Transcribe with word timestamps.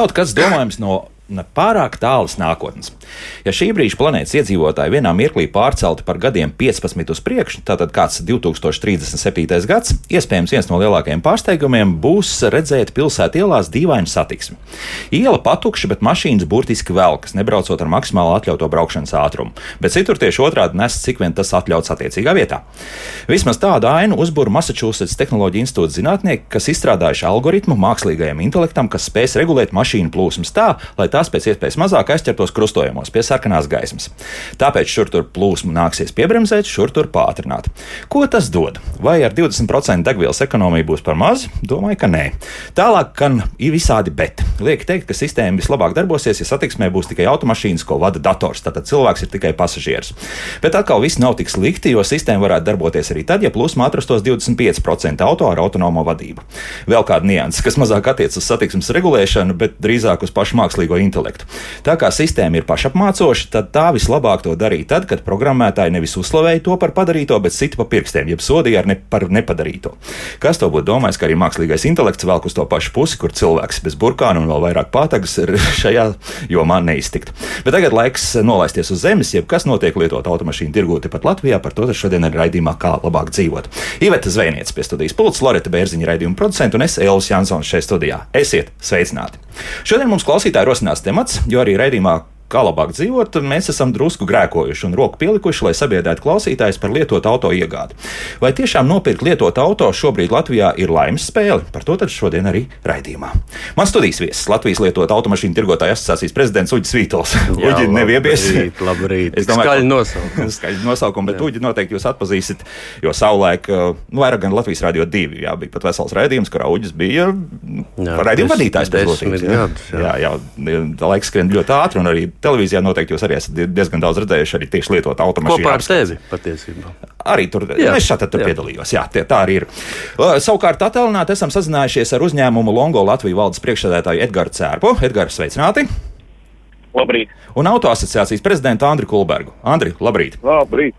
Kaut 0.00 0.14
kas 0.16 0.30
domājams 0.32 0.78
no 0.80 0.94
pārāk 1.52 1.98
tālas 2.00 2.38
nākotnes. 2.40 2.88
Ja 3.46 3.52
šī 3.54 3.70
brīža 3.76 3.96
planētas 4.00 4.34
iedzīvotāji 4.40 4.92
vienā 4.96 5.12
mirklī 5.16 5.46
pārcelti 5.52 6.04
par 6.06 6.18
gadiem 6.20 6.50
15 6.58 7.12
uz 7.14 7.20
priekšu, 7.24 7.62
tātad 7.68 7.92
kāds 7.94 8.20
2037. 8.26 9.68
gads, 9.70 9.94
iespējams 10.10 10.52
viens 10.54 10.68
no 10.70 10.80
lielākajiem 10.80 11.22
pārsteigumiem 11.24 11.94
būs 12.02 12.32
redzēt 12.52 12.90
pilsētu 12.96 13.44
ielās 13.44 13.70
dīvainu 13.72 14.10
satiksmi. 14.10 14.58
Iela 15.14 15.38
patukša, 15.44 15.90
bet 15.92 16.02
mašīnas 16.04 16.48
burtiski 16.50 16.96
velkas, 16.96 17.36
nebraucot 17.38 17.80
ar 17.80 17.92
maksimāli 17.92 18.34
atļautu 18.40 18.70
braukšanas 18.74 19.14
ātrumu, 19.22 19.54
bet 19.80 19.94
citur 19.94 20.18
tieši 20.20 20.44
otrādi 20.44 20.80
nes, 20.80 20.98
cik 21.04 21.22
vien 21.22 21.36
tas 21.36 21.54
atļauts 21.56 21.94
attiecīgā 21.94 22.34
vietā. 22.36 22.62
Vismaz 23.30 23.60
tādu 23.62 23.88
ainu 23.90 24.18
uzbūra 24.20 24.52
Massachusetts 24.58 25.16
Tehnoloģija 25.20 25.68
institūta 25.68 25.96
zinātnieki, 25.96 26.48
kas 26.52 26.68
izstrādājuši 26.74 27.26
algoritmu 27.30 27.78
mākslīgajam 27.80 28.42
intelektam, 28.42 28.90
kas 28.90 29.06
spēs 29.10 29.38
regulēt 29.40 29.74
mašīnu 29.76 30.12
plūsmas 30.14 30.54
tā, 30.56 30.68
lai 30.98 31.08
tā 31.10 31.20
tās 31.20 31.30
pēc 31.32 31.50
iespējas 31.52 31.76
mazāk 31.80 32.14
aizķertos 32.14 32.54
krustojumos 32.56 33.09
pie 33.12 33.22
sarkanās 33.26 33.68
gaismas. 33.70 34.10
Tāpēc 34.60 34.90
šur 34.90 35.10
tur 35.12 35.26
plūsmu 35.34 35.72
nāksies 35.74 36.14
piebremzēt, 36.16 36.68
šur 36.68 36.92
tur 36.94 37.10
pātrināt. 37.12 37.68
Ko 38.12 38.24
tas 38.30 38.50
dod? 38.52 38.80
Vai 39.02 39.20
ar 39.26 39.34
20% 39.36 40.06
degvielas 40.06 40.42
ekonomiju 40.44 40.88
būs 40.92 41.04
par 41.06 41.18
maz? 41.18 41.46
Domāju, 41.62 42.00
ka 42.02 42.10
nē. 42.10 42.24
Tālāk, 42.78 43.12
gan 43.18 43.42
ir 43.58 43.74
visādi 43.74 44.12
bet. 44.14 44.44
Liek 44.60 44.84
teikt, 44.88 45.06
ka 45.08 45.16
sistēma 45.16 45.60
vislabāk 45.60 45.94
darbosies, 45.96 46.42
ja 46.42 46.48
satiksmē 46.48 46.90
būs 46.92 47.10
tikai 47.10 47.28
automašīnas, 47.30 47.84
ko 47.86 48.00
vada 48.02 48.22
dators. 48.22 48.62
Tātad 48.64 48.88
cilvēks 48.90 49.26
ir 49.26 49.32
tikai 49.32 49.52
pasažieris. 49.56 50.12
Bet 50.62 50.76
atkal 50.78 51.02
viss 51.04 51.20
nav 51.22 51.36
tik 51.38 51.52
slikti, 51.52 51.94
jo 51.94 52.04
sistēma 52.06 52.44
varētu 52.44 52.68
darboties 52.70 53.12
arī 53.14 53.24
tad, 53.28 53.44
ja 53.44 53.52
plūsma 53.54 53.88
atrastos 53.88 54.24
25% 54.26 55.24
auto 55.26 55.48
ar 55.50 55.60
autonomo 55.62 56.04
vadību. 56.06 56.44
Vēl 56.90 57.06
kāda 57.08 57.28
nianses, 57.28 57.64
kas 57.64 57.78
mazāk 57.80 58.10
attiecas 58.12 58.40
uz 58.40 58.46
satiksmes 58.48 58.90
regulēšanu, 58.96 59.56
bet 59.60 59.78
drīzāk 59.82 60.24
uz 60.26 60.34
pašu 60.34 60.58
mākslīgo 60.60 60.98
intelektu. 61.00 61.48
Tā 61.86 61.96
kā 62.00 62.10
sistēma 62.14 62.60
ir 62.60 62.68
pašapmācoša, 63.00 63.48
tad 63.50 63.70
tā 63.72 63.86
vislabāk 63.94 64.42
to 64.44 64.54
darīja 64.58 64.86
tad, 64.94 65.06
kad 65.08 65.22
programmētāji 65.24 65.92
nevis 65.94 66.16
uzslavēja 66.20 66.62
to 66.64 66.76
par 66.76 66.92
padarīto, 66.92 67.38
bet 67.40 67.52
sita 67.52 67.78
pa 67.80 67.86
pirkstiem, 67.88 68.28
jeb 68.28 68.40
sodīja 68.40 68.84
ne 68.86 68.96
par 68.96 69.28
nepadarīto. 69.30 69.94
Kas 70.40 70.58
to 70.60 70.68
būtu 70.68 70.84
domājis, 70.90 71.18
ka 71.18 71.26
arī 71.26 71.36
mākslīgais 71.40 71.86
intelekts 71.88 72.26
velk 72.28 72.46
uz 72.46 72.54
to 72.54 72.66
pašu 72.68 72.92
pusi, 72.92 73.18
kur 73.20 73.32
cilvēks 73.32 73.80
bez 73.84 73.96
burkāna 73.96 74.42
un 74.42 74.50
vēl 74.50 74.64
vairāk 74.66 74.90
pātagas 74.92 75.38
ir 75.40 75.56
šajā 75.82 76.06
jomā 76.52 76.80
neiztikt. 76.84 77.32
Bet 77.64 77.74
tagad 77.76 77.96
laiks 77.96 78.34
nolaisties 78.44 78.92
uz 78.92 79.04
zemes, 79.04 79.32
jeb 79.34 79.48
kas 79.50 79.66
notiek 79.68 79.96
lietot 79.96 80.26
automašīnu 80.26 80.74
tirgū 80.76 81.00
tepat 81.00 81.24
Latvijā, 81.24 81.60
par 81.62 81.76
to 81.76 81.88
šodien 81.90 82.26
ir 82.28 82.36
raidījumā, 82.36 82.76
kā 82.80 82.96
labāk 83.00 83.32
dzīvot. 83.32 83.70
Iveta 84.04 84.30
Zvejniece 84.30 84.76
pie 84.76 84.84
studijas 84.86 85.16
pults, 85.16 85.40
Loreta 85.44 85.72
Bērziņa 85.72 86.12
raidījuma 86.12 86.38
producenta 86.38 86.78
un 86.78 86.84
es 86.86 86.98
Elvis 87.00 87.30
Jansons 87.32 87.70
šeit 87.70 87.86
studijā. 87.86 88.24
Esiet 88.36 88.74
sveicināti! 88.84 89.40
Šodien 89.84 90.10
mums 90.10 90.26
klausītāji 90.26 90.68
rosinās 90.68 91.02
temats, 91.04 91.40
jo 91.50 91.60
arī 91.62 91.76
raidījumā 91.80 92.20
kā 92.50 92.62
labāk 92.66 92.92
dzīvot, 92.96 93.38
mēs 93.46 93.70
esam 93.72 93.92
drusku 93.94 94.26
grēkojuši 94.28 94.88
un 94.88 94.96
roku 94.98 95.20
pielikuši, 95.20 95.66
lai 95.68 95.74
sabiedrētu 95.76 96.24
klausītājus 96.24 96.80
par 96.82 96.92
lietotu 96.94 97.30
auto 97.30 97.52
iegādi. 97.54 97.96
Vai 98.42 98.52
tiešām 98.56 98.88
nopirkt 98.90 99.22
lietotu 99.26 99.62
auto 99.62 99.90
šobrīd 99.94 100.32
Latvijā 100.34 100.72
ir 100.80 100.92
laimes 100.92 101.28
spēle? 101.30 101.62
Par 101.72 101.86
to 101.86 101.96
tad 102.00 102.12
šodien 102.12 102.48
arī 102.50 102.64
raidījumā. 102.86 103.32
Man 103.78 103.88
studijas 103.90 104.20
viesis 104.22 104.48
Latvijas 104.50 104.82
lietotu 104.82 105.14
automašīnu 105.14 105.56
tirgotāju 105.56 105.94
asociācijas 105.96 106.34
prezidents 106.36 106.74
Uģis 106.74 106.96
Vītols. 106.98 107.36
Uģi 107.70 107.86
neviebies. 107.90 108.48
Labrīt, 108.50 108.84
labrīt. 108.90 109.36
Es 109.40 109.46
domāju, 109.48 109.70
skaļi 109.70 109.86
nosaukumi. 109.86 110.52
skaļi 110.56 110.82
nosaukumi, 110.84 111.30
bet 111.30 111.44
Uģi 111.46 111.62
noteikti 111.64 111.96
jūs 111.96 112.06
atpazīsiet, 112.10 112.64
jo 113.04 113.14
savulaik, 113.16 113.68
nu, 113.70 114.20
vairāk 114.20 114.42
gan 114.44 114.56
Latvijas 114.56 114.82
radio 114.84 115.06
divi, 115.08 115.44
jā, 115.44 115.54
bija 115.60 115.72
pat 115.76 115.86
vesels 115.88 116.14
raidījums, 116.16 116.50
kurā 116.52 116.68
Uģis 116.72 116.92
bija 116.96 117.30
raidījuma 117.96 118.56
vadītājs. 118.56 118.92
Desmit 118.92 119.46
gadus. 119.46 119.86
Jā, 119.94 120.16
jā, 120.20 120.34
jā, 120.66 120.82
laiks 121.06 121.30
skrien 121.30 121.50
ļoti 121.52 121.74
ātri 121.76 122.02
un 122.02 122.10
arī 122.10 122.26
televīzijā 122.44 122.80
noteikti 122.84 123.14
jūs 123.14 123.24
arī 123.26 123.36
esat 123.38 123.56
diezgan 123.74 124.02
daudz 124.02 124.20
redzējuši 124.24 124.56
arī 124.58 124.68
tieši 124.72 124.94
lietot 124.96 125.20
automašīnu. 125.20 125.64
Kopā 125.64 125.74
ar 125.76 125.84
tevi 125.84 126.18
patiesībā. 126.30 126.92
Arī 127.34 127.48
tur 127.52 127.66
jā, 127.76 127.94
es 127.98 128.06
šādi 128.08 128.30
tur 128.32 128.44
jā. 128.44 128.50
piedalījos. 128.50 128.94
Jā, 128.96 129.04
tie, 129.12 129.24
tā 129.28 129.42
arī 129.44 129.60
ir. 129.60 129.66
Savukārt, 130.16 130.82
attēlināti 130.86 131.36
esam 131.36 131.52
sazinājušies 131.52 132.14
ar 132.16 132.24
uzņēmumu 132.28 132.74
Longo 132.74 133.04
Latvijas 133.04 133.38
valdes 133.42 133.64
priekšsēdētāju 133.64 134.24
Edgars 134.24 134.56
Cērpu. 134.56 134.94
Edgars, 135.04 135.36
sveicināti! 135.36 135.86
Labrīt! 136.96 137.30
Un 137.58 137.68
autoasociācijas 137.70 138.42
prezidentu 138.42 138.88
Andriu 138.88 139.06
Kulbergu. 139.10 139.54
Andri, 139.62 139.92
labrīt! 140.02 140.40
Labrīt! 140.42 140.96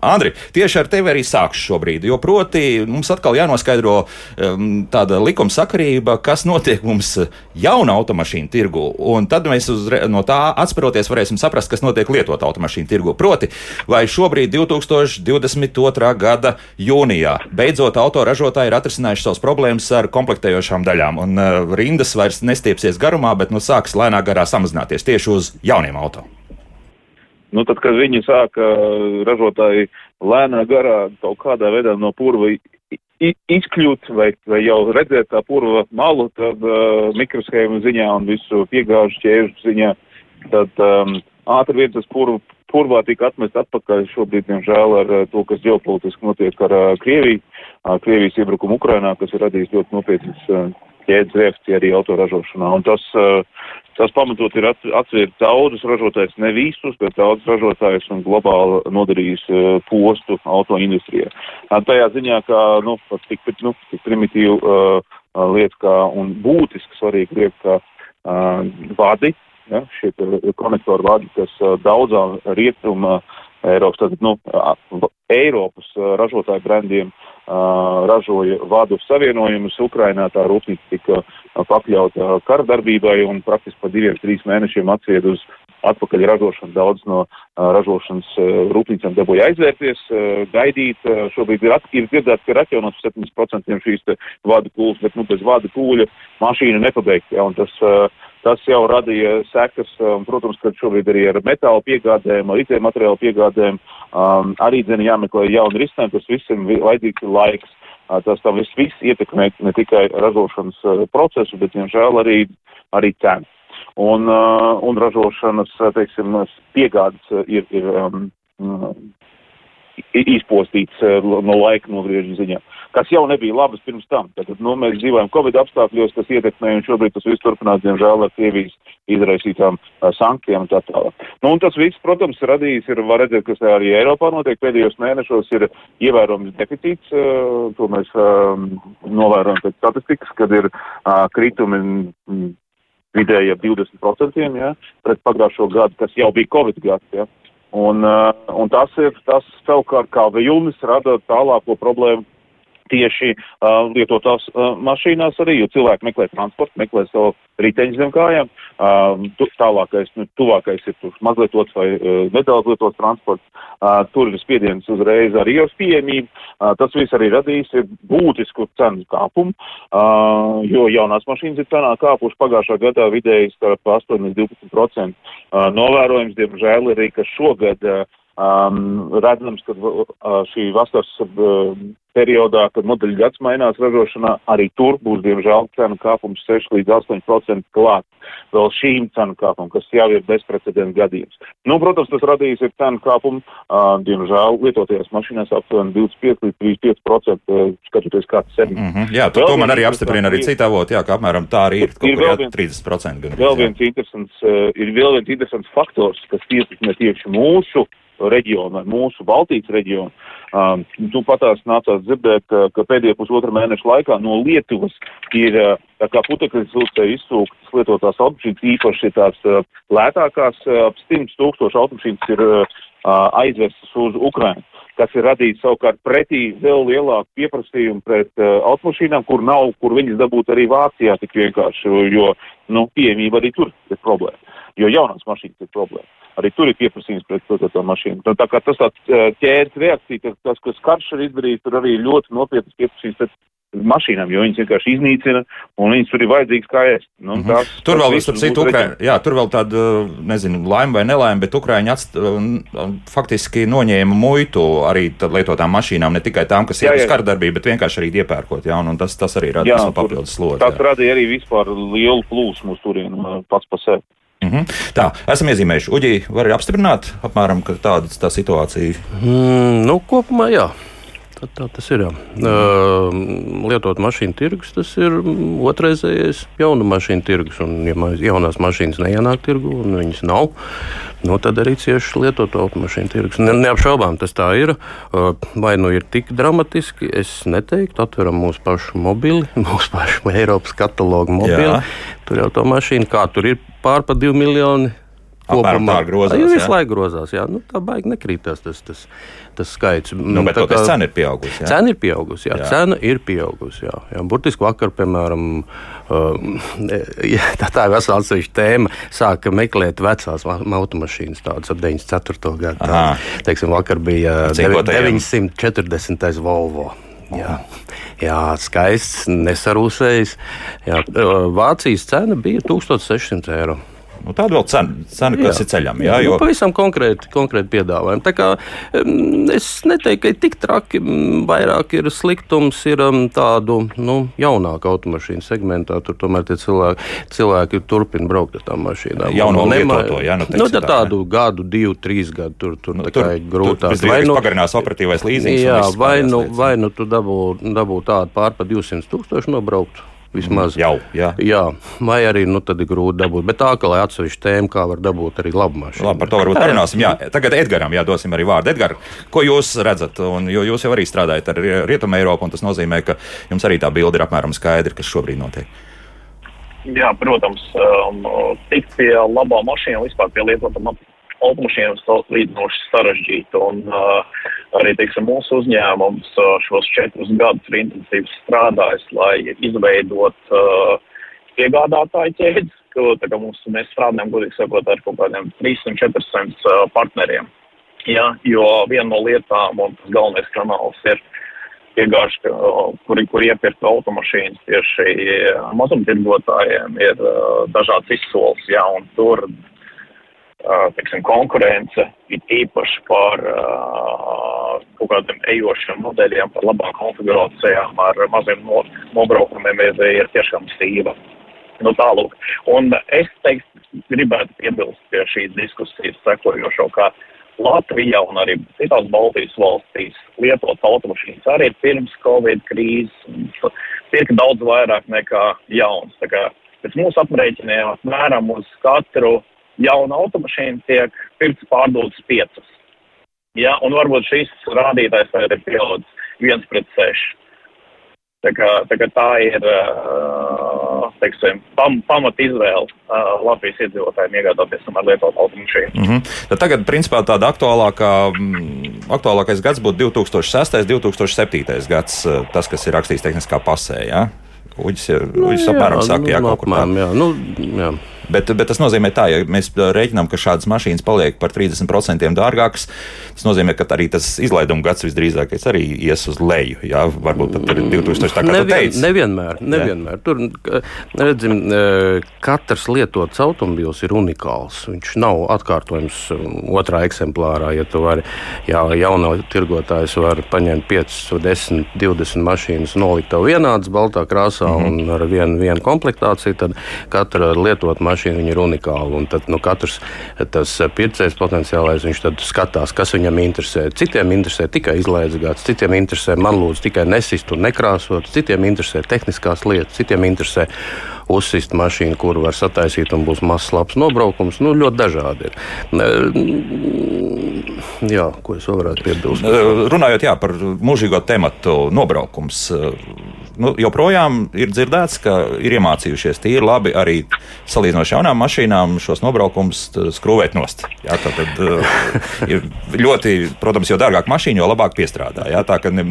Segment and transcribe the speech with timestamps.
[0.00, 5.52] Andri, tieši ar tevi arī sākšu šobrīd, jo proti mums atkal jānoskaidro um, tāda likuma
[5.52, 7.14] sakarība, kas notiek mums
[7.58, 12.42] jauna automašīna tirgu, un tad mēs uz, no tā atspēroties varēsim saprast, kas notiek lietot
[12.48, 13.14] automašīnu tirgu.
[13.18, 13.50] Proti,
[13.90, 16.14] vai šobrīd 2022.
[16.18, 22.42] gada jūnijā beidzot autoražotāji ir atrisinājuši savas problēmas ar komplektējošām daļām, un uh, rindas vairs
[22.46, 26.37] nestiepsies garumā, bet nu sāks lēnā garā samazināties tieši uz jauniem automašīnām.
[27.56, 28.64] Nu, tad, kad viņi sāka
[29.24, 29.88] ražotāji
[30.20, 32.50] lēnā garā kaut kādā veidā no purva
[33.18, 39.22] izkļūt vai, vai jau redzēt tā purva malu, tad uh, mikroshēmu ziņā un visu piegāžu
[39.24, 39.94] ķēžu ziņā,
[40.52, 41.18] tad um,
[41.58, 42.38] ātri vien tas purva,
[42.70, 47.40] purvā tika atmest atpakaļ šobrīd, diemžēl, ar uh, to, kas ģeopolitiski notiek ar uh, Krieviju,
[47.40, 50.68] uh, Krievijas iebrukumu Ukrainā, kas ir radījis ļoti nopietnas uh,
[51.08, 52.70] ķēdes reakcija arī autoražošanā.
[52.76, 53.42] Un tas, uh,
[53.98, 59.66] Tas pamatot ir atsvērt daudzus ražotājus, ne visus, bet daudzus ražotājus un globāli nodarījis uh,
[59.88, 61.32] postu autoindustrijā.
[61.68, 62.94] Tajā ziņā, ka, nu,
[63.26, 65.18] tik, nu, tik primitīvu uh,
[65.56, 68.62] lietu kā un būtiski svarīgu lietu kā uh,
[69.00, 69.34] vadi,
[69.72, 70.14] ja, šie
[70.62, 73.18] konektoru vadi, kas uh, daudzām rietuma
[73.66, 74.36] Eiropas, tātad, nu,
[75.32, 75.88] Eiropas
[76.20, 77.28] ražotāju brandiem uh,
[78.06, 79.78] ražoja vadu savienojumus.
[79.80, 81.22] Ukrainā tā rūpnīca tika
[81.68, 85.42] pakļauta kardarbībai un praktiski pa diviem, trīs mēnešiem atsied uz
[85.86, 86.74] atpakaļ ražošanu.
[86.74, 87.24] Daudz no
[87.56, 88.30] ražošanas
[88.74, 90.00] rūpnīcām dabūja aizvērties,
[90.52, 91.06] gaidīt.
[91.34, 94.02] Šobrīd ir, at, ir dzirdēts, ka ir atjaunots 70% šīs
[94.46, 96.08] vadu pūles, bet nu, bez vadu pūļa
[96.42, 97.38] mašīna nepabeigta.
[97.38, 97.74] Ja, tas,
[98.48, 99.90] tas jau radīja sekas,
[100.24, 105.50] protams, ka šobrīd arī ar metālu piegādēm, ar itiem materiālu piegādēm um, arī dzene jāmeklē
[105.52, 107.74] jauni risinājumi, tas visam vajadzīgs laiks.
[108.08, 112.38] Uh, tas tam viss, viss ietekmē ne tikai ražošanas uh, procesu, bet, diemžēl, arī,
[112.96, 113.44] arī cenu.
[114.00, 116.38] Un, uh, un ražošanas, teiksim,
[116.72, 118.30] piegādes ir, ir um,
[120.16, 122.62] izpostīts uh, no laika nogriežņa ziņā,
[122.96, 124.30] kas jau nebija labas pirms tam.
[124.36, 128.34] Tad, nu, mēs dzīvojam Covid apstākļos, kas ietekmē, un šobrīd tas viss turpinās, diemžēl, ar
[128.36, 128.74] Krievijas
[129.10, 129.78] izraisītām
[130.18, 131.26] sankcijām un tā tālāk.
[131.42, 135.50] Nu, un tas viss, protams, radījis, ir, var redzēt, kas arī Eiropā notiek pēdējos mēnešos,
[135.56, 135.68] ir
[136.04, 137.12] ievērojams deficīts,
[137.78, 140.72] to mēs novērojam pēc statistikas, kad ir
[141.36, 142.54] kritumi.
[143.16, 147.06] Vidēji ap 20% ja, pret pagājušo gadu, kas jau bija Covid gads.
[147.16, 147.24] Ja.
[147.72, 152.26] Un, un tas ir tas savukārt kā vilnis rada tālāko problēmu
[152.90, 158.50] tieši uh, lietotās uh, mašīnās arī, jo cilvēki meklē transportu, meklē savu riteņu zem kājām.
[158.78, 163.44] Uh, tu, tālākais, nu, tuvākais ir tur mazlietots vai uh, nedaudz lietots transports.
[163.78, 166.28] Uh, tur ir spiediens uzreiz arī uz pieejamību.
[166.58, 167.70] Uh, tas viss arī radīs
[168.10, 174.28] būtisku cenu kāpumu, uh, jo jaunās mašīnas ir cenā kāpuši pagājušā gadā vidēji starp 8
[174.28, 175.14] līdz 12%.
[175.48, 178.06] Uh, novērojums, diemžēl, arī, ka šogad uh,
[178.38, 181.72] Um, redzams, ka uh, šī vasaras uh,
[182.14, 187.66] periodā, kad modeļu gads mainās ražošanā, arī tur būs, diemžēl, cenu kāpums 6 līdz 8%
[187.74, 188.06] klāt
[188.54, 191.34] vēl šīm cenu kāpumam, kas jau ir bezprecedenta gadījums.
[191.66, 197.38] Nu, protams, tas radīs ir cenu kāpumu, uh, diemžēl, lietotajās mašīnās aptuveni 25 līdz 35%,
[197.50, 198.82] uh, skatoties kāds segments.
[198.86, 201.66] Mm -hmm, jā, tu, to man arī apstiprina arī cita avoti, jā, ka apmēram tā
[201.72, 203.38] arī ir, kaut ir kur jā, vēl viens- 30% gan.
[203.38, 207.88] Vēl viens interesants, uh, ir vēl viens interesants faktors, kas ietekmē tieši mūsu
[208.18, 210.12] reģionu, vai mūsu Baltijas reģionu.
[210.48, 214.94] Um, tu patās nācās dzirdēt, uh, ka pēdējā pusotra mēneša laikā no Lietuvas
[215.36, 219.60] ir uh, tā kā putekļi siltē izsūktas lietotās automašīnas, īpaši tās uh,
[219.92, 224.64] lētākās, uh, ap 100 tūkstoši automašīnas ir uh, uh, aizvestas uz Ukrainu
[224.98, 230.18] kas ir radījis savukārt pretī vēl lielāku pieprasījumu pret uh, automašīnām, kur nav, kur viņas
[230.20, 232.32] dabūt arī Vācijā tik vienkārši, jo,
[232.74, 236.08] nu, pieejamība arī tur ir problēma, jo jaunās mašīnas ir problēma.
[236.38, 238.22] Arī tur ir pieprasījums pret to mašīnu.
[238.22, 239.12] Tā, tā kā tas tāds
[239.42, 243.32] ķēdes reakcija, tas, tas, kas karš ir izdarījis, tur arī ļoti nopietnas pieprasījums pret
[243.84, 245.42] mašīnām, jo viņas vienkārši iznīcina
[245.76, 247.08] un viņas tur ir vajadzīgas kā ēst.
[247.20, 247.50] Nu, Mhm.
[247.50, 248.64] tās, Tur tas vēl, viss starp citu,
[249.04, 249.82] jā, tur vēl tāda,
[250.24, 252.16] nezinu, laime vai nelaime, bet Ukrāņi atst...
[253.12, 257.68] faktiski noņēma muitu arī lietotām mašīnām, ne tikai tām, kas Jā, ir uz kardarbību, bet
[257.72, 260.60] vienkārši arī iepērkot, jā, un, un tas, tas arī rada Jā, vēl tur- papildus slodzi.
[260.64, 264.02] Tas radīja arī vispār lielu plūsmu uz turienu pats pa sevi.
[264.44, 264.68] Mhm.
[264.94, 265.90] Tā, esam iezīmējuši.
[265.98, 268.94] Uģi, var apstiprināt, apmēram, ka tāda tā situācija.
[269.18, 270.68] Mm, nu, kopumā jā.
[271.38, 272.02] Tā, tā tas ir.
[272.02, 272.10] Jā.
[273.70, 275.20] Lietot mašīnu tirgus, tas ir
[275.70, 277.60] otrreizējais jaunu mašīnu tirgus.
[277.62, 277.94] Un, ja
[278.32, 280.50] jaunās mašīnas neienāk tirgu un viņas nav,
[281.22, 283.38] nu, tad arī cieši lietotu automašīnu tirgus.
[283.38, 284.74] Ne, neapšaubām tas tā ir.
[285.54, 288.02] Vai nu ir tik dramatiski, es neteiktu.
[288.02, 291.70] Atveram mūsu pašu mobili, mūsu pašu Eiropas katalogu mobili.
[291.70, 291.82] Jā.
[292.26, 294.90] Tur jau to mašīnu, kā tur ir pārpa divi miljoni.
[295.48, 297.32] Apmēram tā grozās, Jā, visu laiku grozās.
[297.32, 297.46] Jā.
[297.48, 299.06] Nu, tā baigi nekrītās tas, tas,
[299.56, 300.12] tas skaits.
[300.12, 301.62] Nu, bet Tā toties kā- cena ir pieaugusi.
[301.62, 301.68] Jā.
[301.72, 302.48] Cena ir pieaugusi.
[302.50, 302.68] Jā, Jā.
[302.68, 303.86] Cena ir pieaugusi.
[303.88, 303.96] Jā.
[304.12, 305.46] Jā, burtiski vakar, piemēram,
[307.34, 308.92] jā, tā, tā ir vesela atsevišķa tēma.
[309.14, 312.54] Sāka meklēt vecās ma- automašīnas, tādas ap 94.
[312.60, 312.78] gadu.
[312.88, 313.02] Tā,
[313.48, 315.20] teiksim, vakar bija Ar devi- cinkotajiem.
[315.20, 316.40] 940.
[316.44, 316.90] Volvo.
[317.28, 317.58] Jā,
[318.24, 320.30] jā skaists, nesarūsējis.
[320.86, 321.02] Jā,
[321.52, 323.74] Vācijas cena bija 1600 eiro.
[324.26, 325.64] Nu, tāda vēl cena, cena kas Jā.
[325.64, 326.02] ir ceļam.
[326.04, 328.22] Jā, Nu, jo, pavisam konkrēti, konkrēti piedāvājumi.
[328.26, 328.48] Tā kā,
[329.00, 331.00] um, es neteiktu, ka ir tik traki.
[331.00, 336.00] mm, Vairāk ir sliktums ir um, tādu nu, jaunāku automašīnu segmentā.
[336.04, 336.98] Tur tomēr tie cilvēki,
[337.30, 339.32] cilvēki turpina braukt ar tām mašīnām.
[339.36, 342.76] Jauno Un nema- lietoto, jā, nu, nu, tā, tā, tādu gadu, divu, trīs gadu tur,
[342.82, 343.96] tur, nu, nu, tur ir grūtāk.
[344.08, 345.62] Vai nu pagarinās operatīvais līzings?
[345.62, 350.02] Jā, vai nu, vai nu tu dabū, dabū tādu pār pa 200 tūkstošu nobraukt.
[350.36, 350.74] Vismaz.
[350.76, 351.30] Jau, jā.
[351.40, 351.62] Jā,
[352.04, 353.46] vai arī nu, tad ir grūti dabūt.
[353.48, 356.04] Bet tā, ka lai atsevišķi tēma, kā var dabūt arī labu mašīnu.
[356.04, 357.00] Labi, par to varbūt parunāsim.
[357.00, 358.74] Jā, tagad Edgars, jā, dosim arī vārdu.
[358.74, 360.20] Edgars, ko jūs redzat?
[360.20, 363.16] Un, jo jūs jau arī strādājat ar Rietumu Eiropu, un tas nozīmē, ka
[363.48, 365.80] jums arī tā bilde ir apmēram skaidra, kas šobrīd notiek.
[366.92, 368.20] Jā, protams, um,
[368.68, 373.60] tikt pie labā mašīna, vispār pie lietotām automašīnām salīdzinoši sarežģīti.
[373.64, 374.44] Un uh,
[374.76, 380.98] arī, teiksim, mūsu uzņēmums uh, šos četrus gadus ir intensīvi strādājis, lai izveidot uh,
[381.58, 387.48] piegādātāju ķēdes, ko mums, mēs strādājam, godīgi sakot, ar kaut kādiem 300-400 uh, partneriem.
[388.08, 391.18] Jā, jo viena no lietām un tas galvenais kanāls ir
[391.98, 392.52] piegājuši,
[393.08, 395.16] kuri, kur iepirkt automašīnas tieši
[395.76, 399.77] mazumtirgotājiem, ir uh, dažādas izsoles, jā, un tur, uh,
[400.66, 408.64] teiksim, konkurence ir īpaši par uh, kaut kādiem ejošiem modeļiem, par labām konfigurācijām ar maziem
[408.66, 408.82] no,
[409.14, 411.14] nobraukumiem ir, tiešām stīva.
[411.80, 412.34] Nu, tālūk.
[412.66, 417.12] Un es teiktu, gribētu piebilst pie šīs diskusijas sekojošo, ka
[417.62, 423.62] Latvijā un arī citās Baltijas valstīs lietotas automašīnas arī pirms Covid krīzes
[424.12, 426.14] tiek daudz vairāk nekā jauns.
[426.22, 426.44] Tā kā
[426.84, 429.40] pēc mūsu aprēķiniem apmēram uz katru
[429.78, 432.68] jaunu automašīnu tiek pirks pārdotas piecas.
[433.58, 437.34] Ja, un varbūt šis rādītājs tagad ir pieaudzis viens pret seši.
[438.46, 439.64] Tā, kā, tā, kā tā ir
[441.18, 442.86] teiksim, pam, pamat izvēle
[443.42, 445.90] Latvijas iedzīvotājiem iegādāties ar lietotu automašīnu.
[445.94, 446.20] Mm -hmm.
[446.52, 448.12] Tad tagad, principā, tāda aktuālākā,
[449.10, 450.78] aktuālākais gads būtu 2006.
[450.78, 451.88] un 2007.
[451.88, 454.06] gads, tas, kas ir rakstīts tehniskā pasē.
[454.06, 454.28] Ja?
[454.78, 456.72] Uģis, nu, uģis apmēram saka, nu, nu, kaut kur tā.
[456.72, 457.08] apmēram, jā.
[457.14, 457.26] Nu,
[457.82, 457.90] jā.
[458.28, 462.88] Bet, bet tas nozīmē, tā, ja mēs rēķinām, ka šādas mašīnas paliek par 30% dārgākas,
[463.32, 466.82] tas nozīmē, ka arī tas izlaiduma gads visdrīzāk arī ies uz leju.
[466.86, 468.34] Jā, varbūt pat ir 2000.
[468.36, 469.00] Tā kā Nevien, teici.
[469.04, 469.62] nevienmēr.
[469.64, 470.20] nevienmēr.
[470.26, 470.42] Tur,
[471.16, 471.56] redzim,
[472.44, 474.82] katrs lietots automobils ir unikāls.
[474.92, 476.20] Viņš nav atkārtojams
[476.68, 477.72] otrā eksemplārā.
[477.78, 478.26] Ja tu vari,
[478.68, 481.18] jā, jaunā tirgotājs var paņemt 5,
[481.48, 485.08] 10, 20 mašīnas, nolikt tev vienādas baltā krāsā mm -hmm.
[485.08, 486.76] un ar vienu, vienu komplektāciju, tad
[487.08, 489.14] katra lietot mašīna mašīna ir unikāla.
[489.18, 489.98] Un tad nu, katrs
[490.52, 493.88] tas pircējs potenciālais viņš skatās, kas viņam interesē.
[493.94, 499.02] Citiem interesē tikai izlaides gads, citiem interesē man lūdzu tikai nesist un nekrāsot, citiem interesē
[499.06, 500.68] tehniskās lietas, citiem interesē
[501.28, 504.62] uzsist mašīnu, kuru var sataisīt un būs mazs labs nobraukums.
[504.64, 505.58] Nu, ļoti dažādi ir.
[508.08, 509.44] Jā, ko es vēl varētu piebilst?
[509.92, 512.70] Runājot jā, par mūžīgo tematu, nobraukums
[513.60, 517.18] nu, joprojām ir dzirdēts, ka ir iemācījušies tīri labi arī
[517.70, 519.84] salīdzinoši jaunām mašīnām šos nobraukumus
[520.16, 520.84] skrūvēt nost.
[521.04, 521.62] Jā, tā tad
[522.48, 525.48] ir ļoti, protams, jo dārgāk mašīna, jo labāk piestrādā.
[525.52, 526.04] Jā, tā ka ne,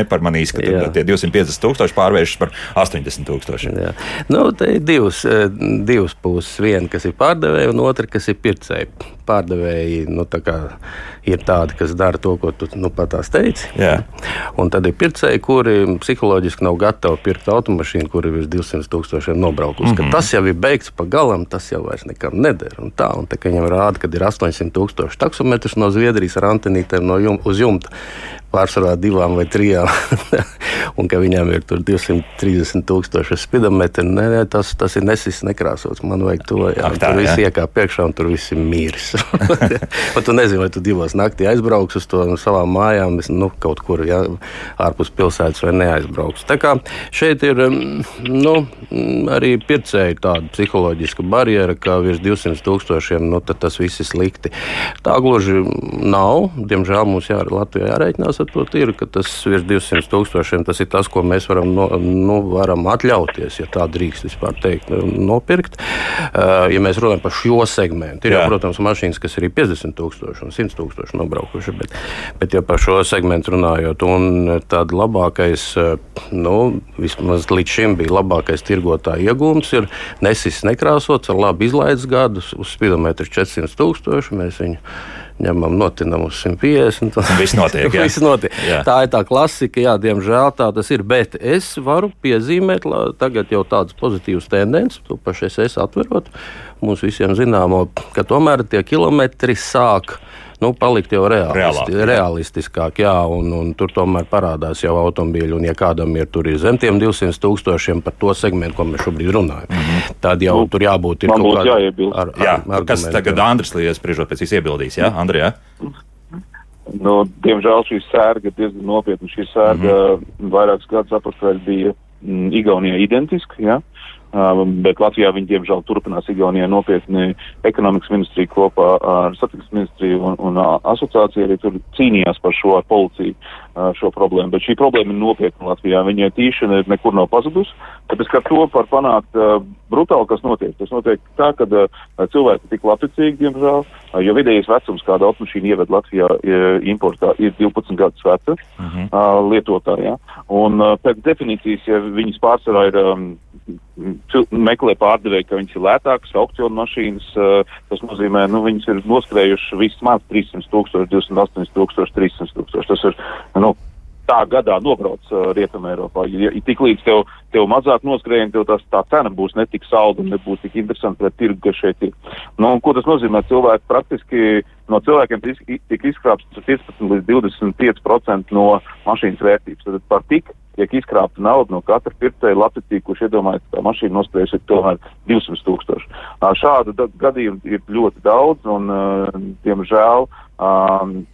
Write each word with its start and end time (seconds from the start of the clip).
neparmanīs, 0.00 0.54
ka 0.56 0.64
tad, 0.64 0.92
tie 0.96 1.06
250 1.08 1.62
tūkstoši 1.64 1.96
pārvēršas 1.96 2.40
par 2.40 2.52
80 2.84 3.28
tūkstošiem. 3.28 3.80
Nu, 4.32 4.44
te 4.56 4.76
ir 4.76 4.84
divas, 4.86 5.24
divas 5.86 6.16
puses. 6.22 6.54
Viena, 6.62 6.86
kas 6.90 7.06
ir 7.08 7.16
pārdevēja, 7.18 7.72
un 7.72 7.82
otra, 7.82 8.06
kas 8.10 8.28
ir 8.30 8.38
pircēji. 8.42 8.90
Pārdevēji 9.26 10.04
nu, 10.10 10.26
tā 10.28 10.42
ir 11.28 11.42
tādi, 11.46 11.76
kas 11.78 11.94
dara 11.98 12.18
to, 12.18 12.34
ko 12.40 12.50
tu 12.56 12.66
nu, 12.74 12.90
pat 12.92 13.14
teici. 13.32 13.68
Jā. 13.78 14.02
Un 14.58 14.70
tad 14.72 14.86
ir 14.88 14.96
pircēji, 14.98 15.42
kuri 15.42 15.76
psiholoģiski 16.02 16.66
nav 16.66 16.78
gatavi 16.82 17.20
pirkt 17.24 17.48
automašīnu, 17.52 18.10
kur 18.12 18.26
ir 18.26 18.36
virs 18.36 18.50
200 18.52 18.90
tūkstošiem 18.92 19.38
nobraukusi. 19.40 19.92
Mm 19.92 19.98
-hmm. 19.98 20.12
Tas 20.12 20.32
jau 20.34 20.44
ir 20.46 20.54
beigts 20.54 20.90
pa 20.90 21.04
galam, 21.04 21.46
tas 21.46 21.70
jau 21.72 21.82
vairs 21.86 22.04
nekam 22.04 22.36
neder. 22.36 22.74
Un 22.78 22.92
tā, 22.92 23.10
un 23.18 23.26
tā 23.26 23.38
viņam 23.38 23.68
rāda, 23.70 23.98
ka 23.98 24.08
ir 24.12 24.24
800 24.28 24.70
tūkstoši 24.70 25.18
taksometrus 25.18 25.76
no 25.76 25.90
Zviedrijas 25.90 26.36
ar 26.36 26.50
antenītēm 26.52 27.06
no 27.06 27.18
jum, 27.18 27.38
uz 27.44 27.58
jumta 27.60 27.88
pārsvarā 28.52 28.96
divām 29.00 29.36
vai 29.38 29.46
trijām, 29.48 29.88
un 30.98 31.08
ka 31.10 31.20
viņām 31.22 31.52
ir 31.54 31.64
230 31.68 32.84
tūkstoši 32.88 33.38
spidometri. 33.40 34.04
Nē, 34.06 34.26
nē, 34.36 34.42
tas, 34.52 34.74
tas 34.78 34.96
ir 34.98 35.06
nesis 35.06 35.42
nekrāsots. 35.46 36.02
Man 36.06 36.24
vajag 36.26 36.46
to, 36.48 36.60
jā, 36.72 36.86
Ak, 36.88 36.98
tā, 37.00 37.12
tur 37.12 37.22
viss 37.22 37.40
iekāp 37.40 37.74
priekšā, 37.76 38.06
un 38.08 38.16
tur 38.16 38.30
viss 38.32 38.52
ir 38.54 38.60
mīris. 38.60 39.12
Pat 40.14 40.26
tu 40.26 40.34
nezini, 40.36 40.60
vai 40.62 40.70
tu 40.72 40.82
divos 40.84 41.16
naktī 41.18 41.48
aizbrauks 41.50 41.98
uz 42.00 42.08
to 42.10 42.24
no 42.28 42.38
savām 42.40 42.72
mājām, 42.76 43.18
nu, 43.32 43.50
kaut 43.62 43.82
kur 43.86 44.04
jā, 44.06 44.22
ārpus 44.82 45.12
pilsētas 45.14 45.62
vai 45.64 45.74
neaizbrauks. 45.80 46.46
Tā 46.48 46.58
kā 46.60 46.74
šeit 47.14 47.44
ir 47.46 47.62
nu, 48.26 48.54
arī 49.32 49.54
pircēji 49.62 50.20
tāda 50.22 50.50
psiholoģiska 50.52 51.24
barjera, 51.26 51.76
ka 51.78 51.98
virs 52.04 52.22
200 52.22 52.62
tūkstošiem 52.66 53.28
nu, 53.30 53.40
tas 53.42 53.78
viss 53.80 54.02
ir 54.02 54.08
slikti. 54.08 54.52
Tā 55.04 55.16
gluži 55.22 55.62
nav. 56.02 56.50
Diemžēl 56.56 57.06
mums 57.08 57.28
jā, 57.30 57.40
Latvijā 57.52 57.92
jārēķinās 57.92 58.40
ar 58.42 58.50
to 58.52 58.64
tirgu, 58.70 58.96
ka 59.02 59.08
tas 59.18 59.30
virs 59.48 59.66
200 59.68 60.08
tūkstošiem 60.12 60.66
tas 60.72 60.80
ir 60.80 60.88
tas, 60.92 61.08
ko 61.12 61.22
mēs 61.26 61.46
varam, 61.50 61.70
no, 61.76 61.86
nu, 62.00 62.38
varam 62.54 62.86
atļauties, 62.90 63.60
ja 63.60 63.68
tā 63.72 63.84
drīkst 63.92 64.26
vispār 64.26 64.56
teikt, 64.62 64.90
nopirkt. 65.02 65.76
Uh, 66.32 66.70
ja 66.72 66.80
mēs 66.82 67.00
runājam 67.02 67.22
par 67.22 67.34
šo 67.36 67.60
segmentu, 67.68 68.28
ir 68.28 68.38
jau, 68.38 68.46
protams, 68.48 68.80
mašīnas, 68.82 69.20
kas 69.22 69.36
ir 69.38 69.50
50 69.52 69.96
tūkstoši 69.98 70.46
un 70.46 70.54
100 70.56 70.78
tūkstoši 70.78 71.20
nobraukuši, 71.20 71.76
bet, 71.76 71.96
bet 72.40 72.56
ja 72.56 72.64
par 72.64 72.80
šo 72.82 72.98
segmentu 73.06 73.54
runājot, 73.54 74.06
un 74.08 74.56
tad 74.72 74.94
labākais, 74.96 75.68
nu, 76.32 76.56
vismaz 76.96 77.48
līdz 77.52 77.76
šim 77.76 77.98
bija 78.00 78.16
labākais 78.20 78.64
tirgotāja 78.66 79.32
iegūms, 79.32 79.74
ir 79.76 79.90
nesis 80.24 80.62
nekrāsots 80.66 81.32
ar 81.32 81.40
labu 81.48 81.68
izlaides 81.68 82.08
gadu 82.10 82.40
uz 82.40 82.72
spidometru 82.72 83.28
400 83.28 83.76
tūkstoši. 83.76 84.38
Mēs 84.40 84.62
viņu 84.62 84.78
ņemam, 85.42 85.76
notinam 85.78 86.26
uz 86.28 86.40
150. 86.44 87.18
Viss 87.40 87.56
notiek. 87.58 87.90
Viss 88.04 88.22
notiek. 88.22 88.54
Jā. 88.68 88.82
Tā 88.86 88.98
ir 89.06 89.12
tā 89.12 89.22
klasika, 89.28 89.82
jā, 89.82 89.96
diemžēl 90.00 90.52
tā 90.58 90.70
tas 90.74 90.90
ir. 90.94 91.04
Bet 91.06 91.36
es 91.38 91.72
varu 91.82 92.12
piezīmēt, 92.24 92.86
tagad 93.20 93.52
jau 93.52 93.64
tādas 93.68 93.96
pozitīvas 93.98 94.50
tendences, 94.52 95.02
to 95.08 95.18
pašu 95.20 95.48
es 95.50 95.58
esmu 95.66 95.86
atverot. 95.86 96.30
Mums 96.82 97.02
visiem 97.04 97.34
zināmo, 97.38 97.84
ka 98.16 98.24
tomēr 98.26 98.64
tie 98.66 98.82
kilometri 98.86 99.58
sāk 99.58 100.16
nu, 100.62 100.72
palikt 100.78 101.12
jau 101.12 101.24
realisti, 101.30 101.58
Reālāk, 101.58 101.90
jā. 101.92 102.06
realistiskāk. 102.08 103.00
Jā, 103.02 103.14
un, 103.26 103.50
un 103.56 103.72
tur 103.78 103.92
tomēr 103.94 104.28
parādās 104.30 104.84
jau 104.84 104.94
automobīļi. 105.00 105.56
Un, 105.58 105.66
ja 105.68 105.74
kādam 105.78 106.14
ir, 106.16 106.28
ir 106.46 106.60
zem 106.62 106.78
tiem 106.80 107.00
200 107.02 107.42
tūkstošiem 107.42 108.04
par 108.06 108.16
to 108.20 108.34
segmentu, 108.38 108.78
ko 108.78 108.88
mēs 108.88 109.04
šobrīd 109.06 109.34
runājam, 109.34 109.68
mm 109.68 109.82
-hmm. 109.88 110.16
tad 110.20 110.42
jau 110.42 110.60
nu, 110.62 110.70
tur 110.70 110.86
jābūt 110.86 111.26
kaut 111.26 111.46
kādam 111.58 112.14
ar, 112.14 112.22
ar, 112.22 112.32
jā, 112.46 112.56
ar 112.78 112.88
kas 112.88 113.08
tagad 113.10 113.38
Andris 113.38 113.74
Lies 113.74 114.00
spriežot 114.00 114.30
pēc 114.30 114.46
īs 114.46 114.56
iebildīs, 114.58 114.98
jā, 114.98 115.12
Andrija? 115.16 115.52
Nu, 116.90 117.22
diemžēl 117.44 117.84
šī 117.86 118.00
sērga 118.10 118.50
ir 118.50 118.54
diezgan 118.56 118.86
nopietna. 118.86 119.28
Šī 119.28 119.46
sērga 119.52 119.92
mm 119.92 120.24
-hmm. 120.24 120.50
vairākus 120.50 120.88
gadus 120.90 121.12
atpakaļ 121.12 121.60
bija 121.66 121.92
mm, 122.22 122.52
Igaunijā 122.52 122.98
identiska. 122.98 123.54
Ja? 123.58 123.76
Um, 123.76 123.82
bet 124.32 125.00
Latvijā 125.02 125.32
viņi 125.36 125.50
diemžēl 125.50 125.82
turpinās 125.84 126.28
Igaunijā 126.32 126.68
nopietni 126.70 127.34
ekonomikas 127.68 128.12
ministrija 128.14 128.48
kopā 128.52 128.88
ar 128.96 129.36
satiksmes 129.36 129.72
ministriju 129.76 130.22
un, 130.24 130.38
un 130.40 130.60
asociāciju 130.62 131.44
arī 131.44 131.58
tur 131.60 131.76
cīnījās 131.98 132.40
par 132.40 132.56
šo 132.56 132.78
ar 132.78 132.86
policiju 132.88 133.36
šo 133.98 134.10
problēmu. 134.12 134.52
Bet 134.52 134.64
šī 134.64 134.76
problēma 134.80 135.12
ir 135.12 135.20
nopietna 135.20 135.72
Latvijā. 135.72 136.02
Viņai 136.08 136.32
tīšana 136.36 136.82
nekur 136.88 137.16
nav 137.16 137.28
pazudusi. 137.32 137.72
Tāpēc, 138.12 138.32
ka 138.32 138.42
to 138.48 138.66
var 138.72 138.88
panākt 138.90 139.38
uh, 139.38 139.60
brutāli, 139.92 140.28
kas 140.30 140.42
notiek. 140.44 140.74
Tas 140.78 140.90
notiek 140.94 141.20
tā, 141.38 141.52
ka 141.58 141.66
cilvēki 142.32 142.72
tik 142.72 142.86
labticīgi, 142.88 143.38
diemžēl, 143.42 143.86
jo 144.26 144.34
vidējais 144.38 144.70
vecums, 144.70 145.04
kāda 145.06 145.28
automašīna 145.28 145.72
ieved 145.72 145.92
Latvijā 145.92 146.28
importā, 146.88 147.34
ir 147.38 147.54
12 147.60 147.98
gadus 148.00 148.24
veca 148.26 148.56
uh 148.56 148.82
-huh. 148.82 149.06
uh, 149.06 149.38
lietotājā. 149.52 150.16
Un 150.48 150.82
pēc 151.04 151.22
definīcijas, 151.24 151.86
ja 151.86 152.00
viņas 152.00 152.40
pārsvarā 152.42 152.88
ir 152.90 152.98
um, 153.02 153.30
meklē 154.50 154.94
pārdevēju, 154.98 155.46
ka 155.48 155.60
viņas 155.60 155.76
ir 155.76 155.86
lētākas, 155.86 156.34
aukcionu 156.34 156.74
mašīnas. 156.80 157.28
Tas 157.90 158.02
nozīmē, 158.02 158.46
ka 158.46 158.52
nu, 158.52 158.62
viņas 158.66 158.88
ir 158.88 159.02
noskrējušas 159.06 159.78
vismaz 159.78 160.22
300 160.32 160.68
tūkstoši, 160.72 161.10
208 161.12 161.72
tūkstoši, 161.76 162.14
300 162.16 162.56
tūkstoši. 162.56 162.88
Tas 162.88 163.04
ir 163.10 163.18
nu, 163.60 163.74
tā 164.28 164.38
gadā 164.50 164.78
nobrauc 164.82 165.32
uh, 165.32 165.50
Rietumē 165.56 165.92
Eiropā. 165.92 166.26
Ja, 166.30 166.50
ja 166.50 166.62
tik 166.66 166.82
līdz 166.84 167.04
tev, 167.06 167.24
tev 167.54 167.66
mazāk 167.70 168.04
noskrējieni, 168.06 168.52
tev 168.54 168.66
tas, 168.68 168.84
tā 168.92 169.02
cena 169.10 169.32
būs 169.32 169.56
netik 169.58 169.86
salda 169.88 170.22
un 170.22 170.32
nebūs 170.32 170.62
tik 170.62 170.78
interesanti 170.78 171.22
pret 171.22 171.36
tirgu, 171.40 171.58
kas 171.66 171.80
šeit 171.80 172.08
ir. 172.08 172.14
Nu, 172.62 172.74
ko 172.84 172.94
tas 172.96 173.08
nozīmē? 173.08 173.44
Cilvēki 173.50 173.88
praktiski 173.90 174.46
no 174.92 175.02
cilvēkiem 175.04 175.42
tika 175.42 176.10
izkrāpts 176.10 176.64
15 176.66 177.02
līdz 177.12 177.28
25% 177.30 178.56
no 178.56 178.66
mašīnas 179.06 179.42
vērtības. 179.42 179.86
Tad 179.88 180.10
par 180.10 180.26
tik 180.30 180.52
tiek 180.76 180.94
izkrāpta 180.96 181.42
nauda 181.42 181.74
no 181.74 181.80
katra 181.84 182.14
pircēja 182.20 182.58
labticīgi, 182.58 183.04
kurš 183.06 183.26
iedomājas, 183.28 183.64
ka 183.72 183.84
mašīna 183.84 184.16
noskrējusi 184.18 184.58
ir 184.58 184.64
tomēr 184.70 185.00
200 185.30 185.66
tūkstoši. 185.66 186.08
Šādu 186.62 186.94
gadījumu 187.20 187.60
ir 187.68 187.84
ļoti 187.92 188.24
daudz 188.24 188.68
un, 188.70 188.88
diemžēl, 189.66 190.28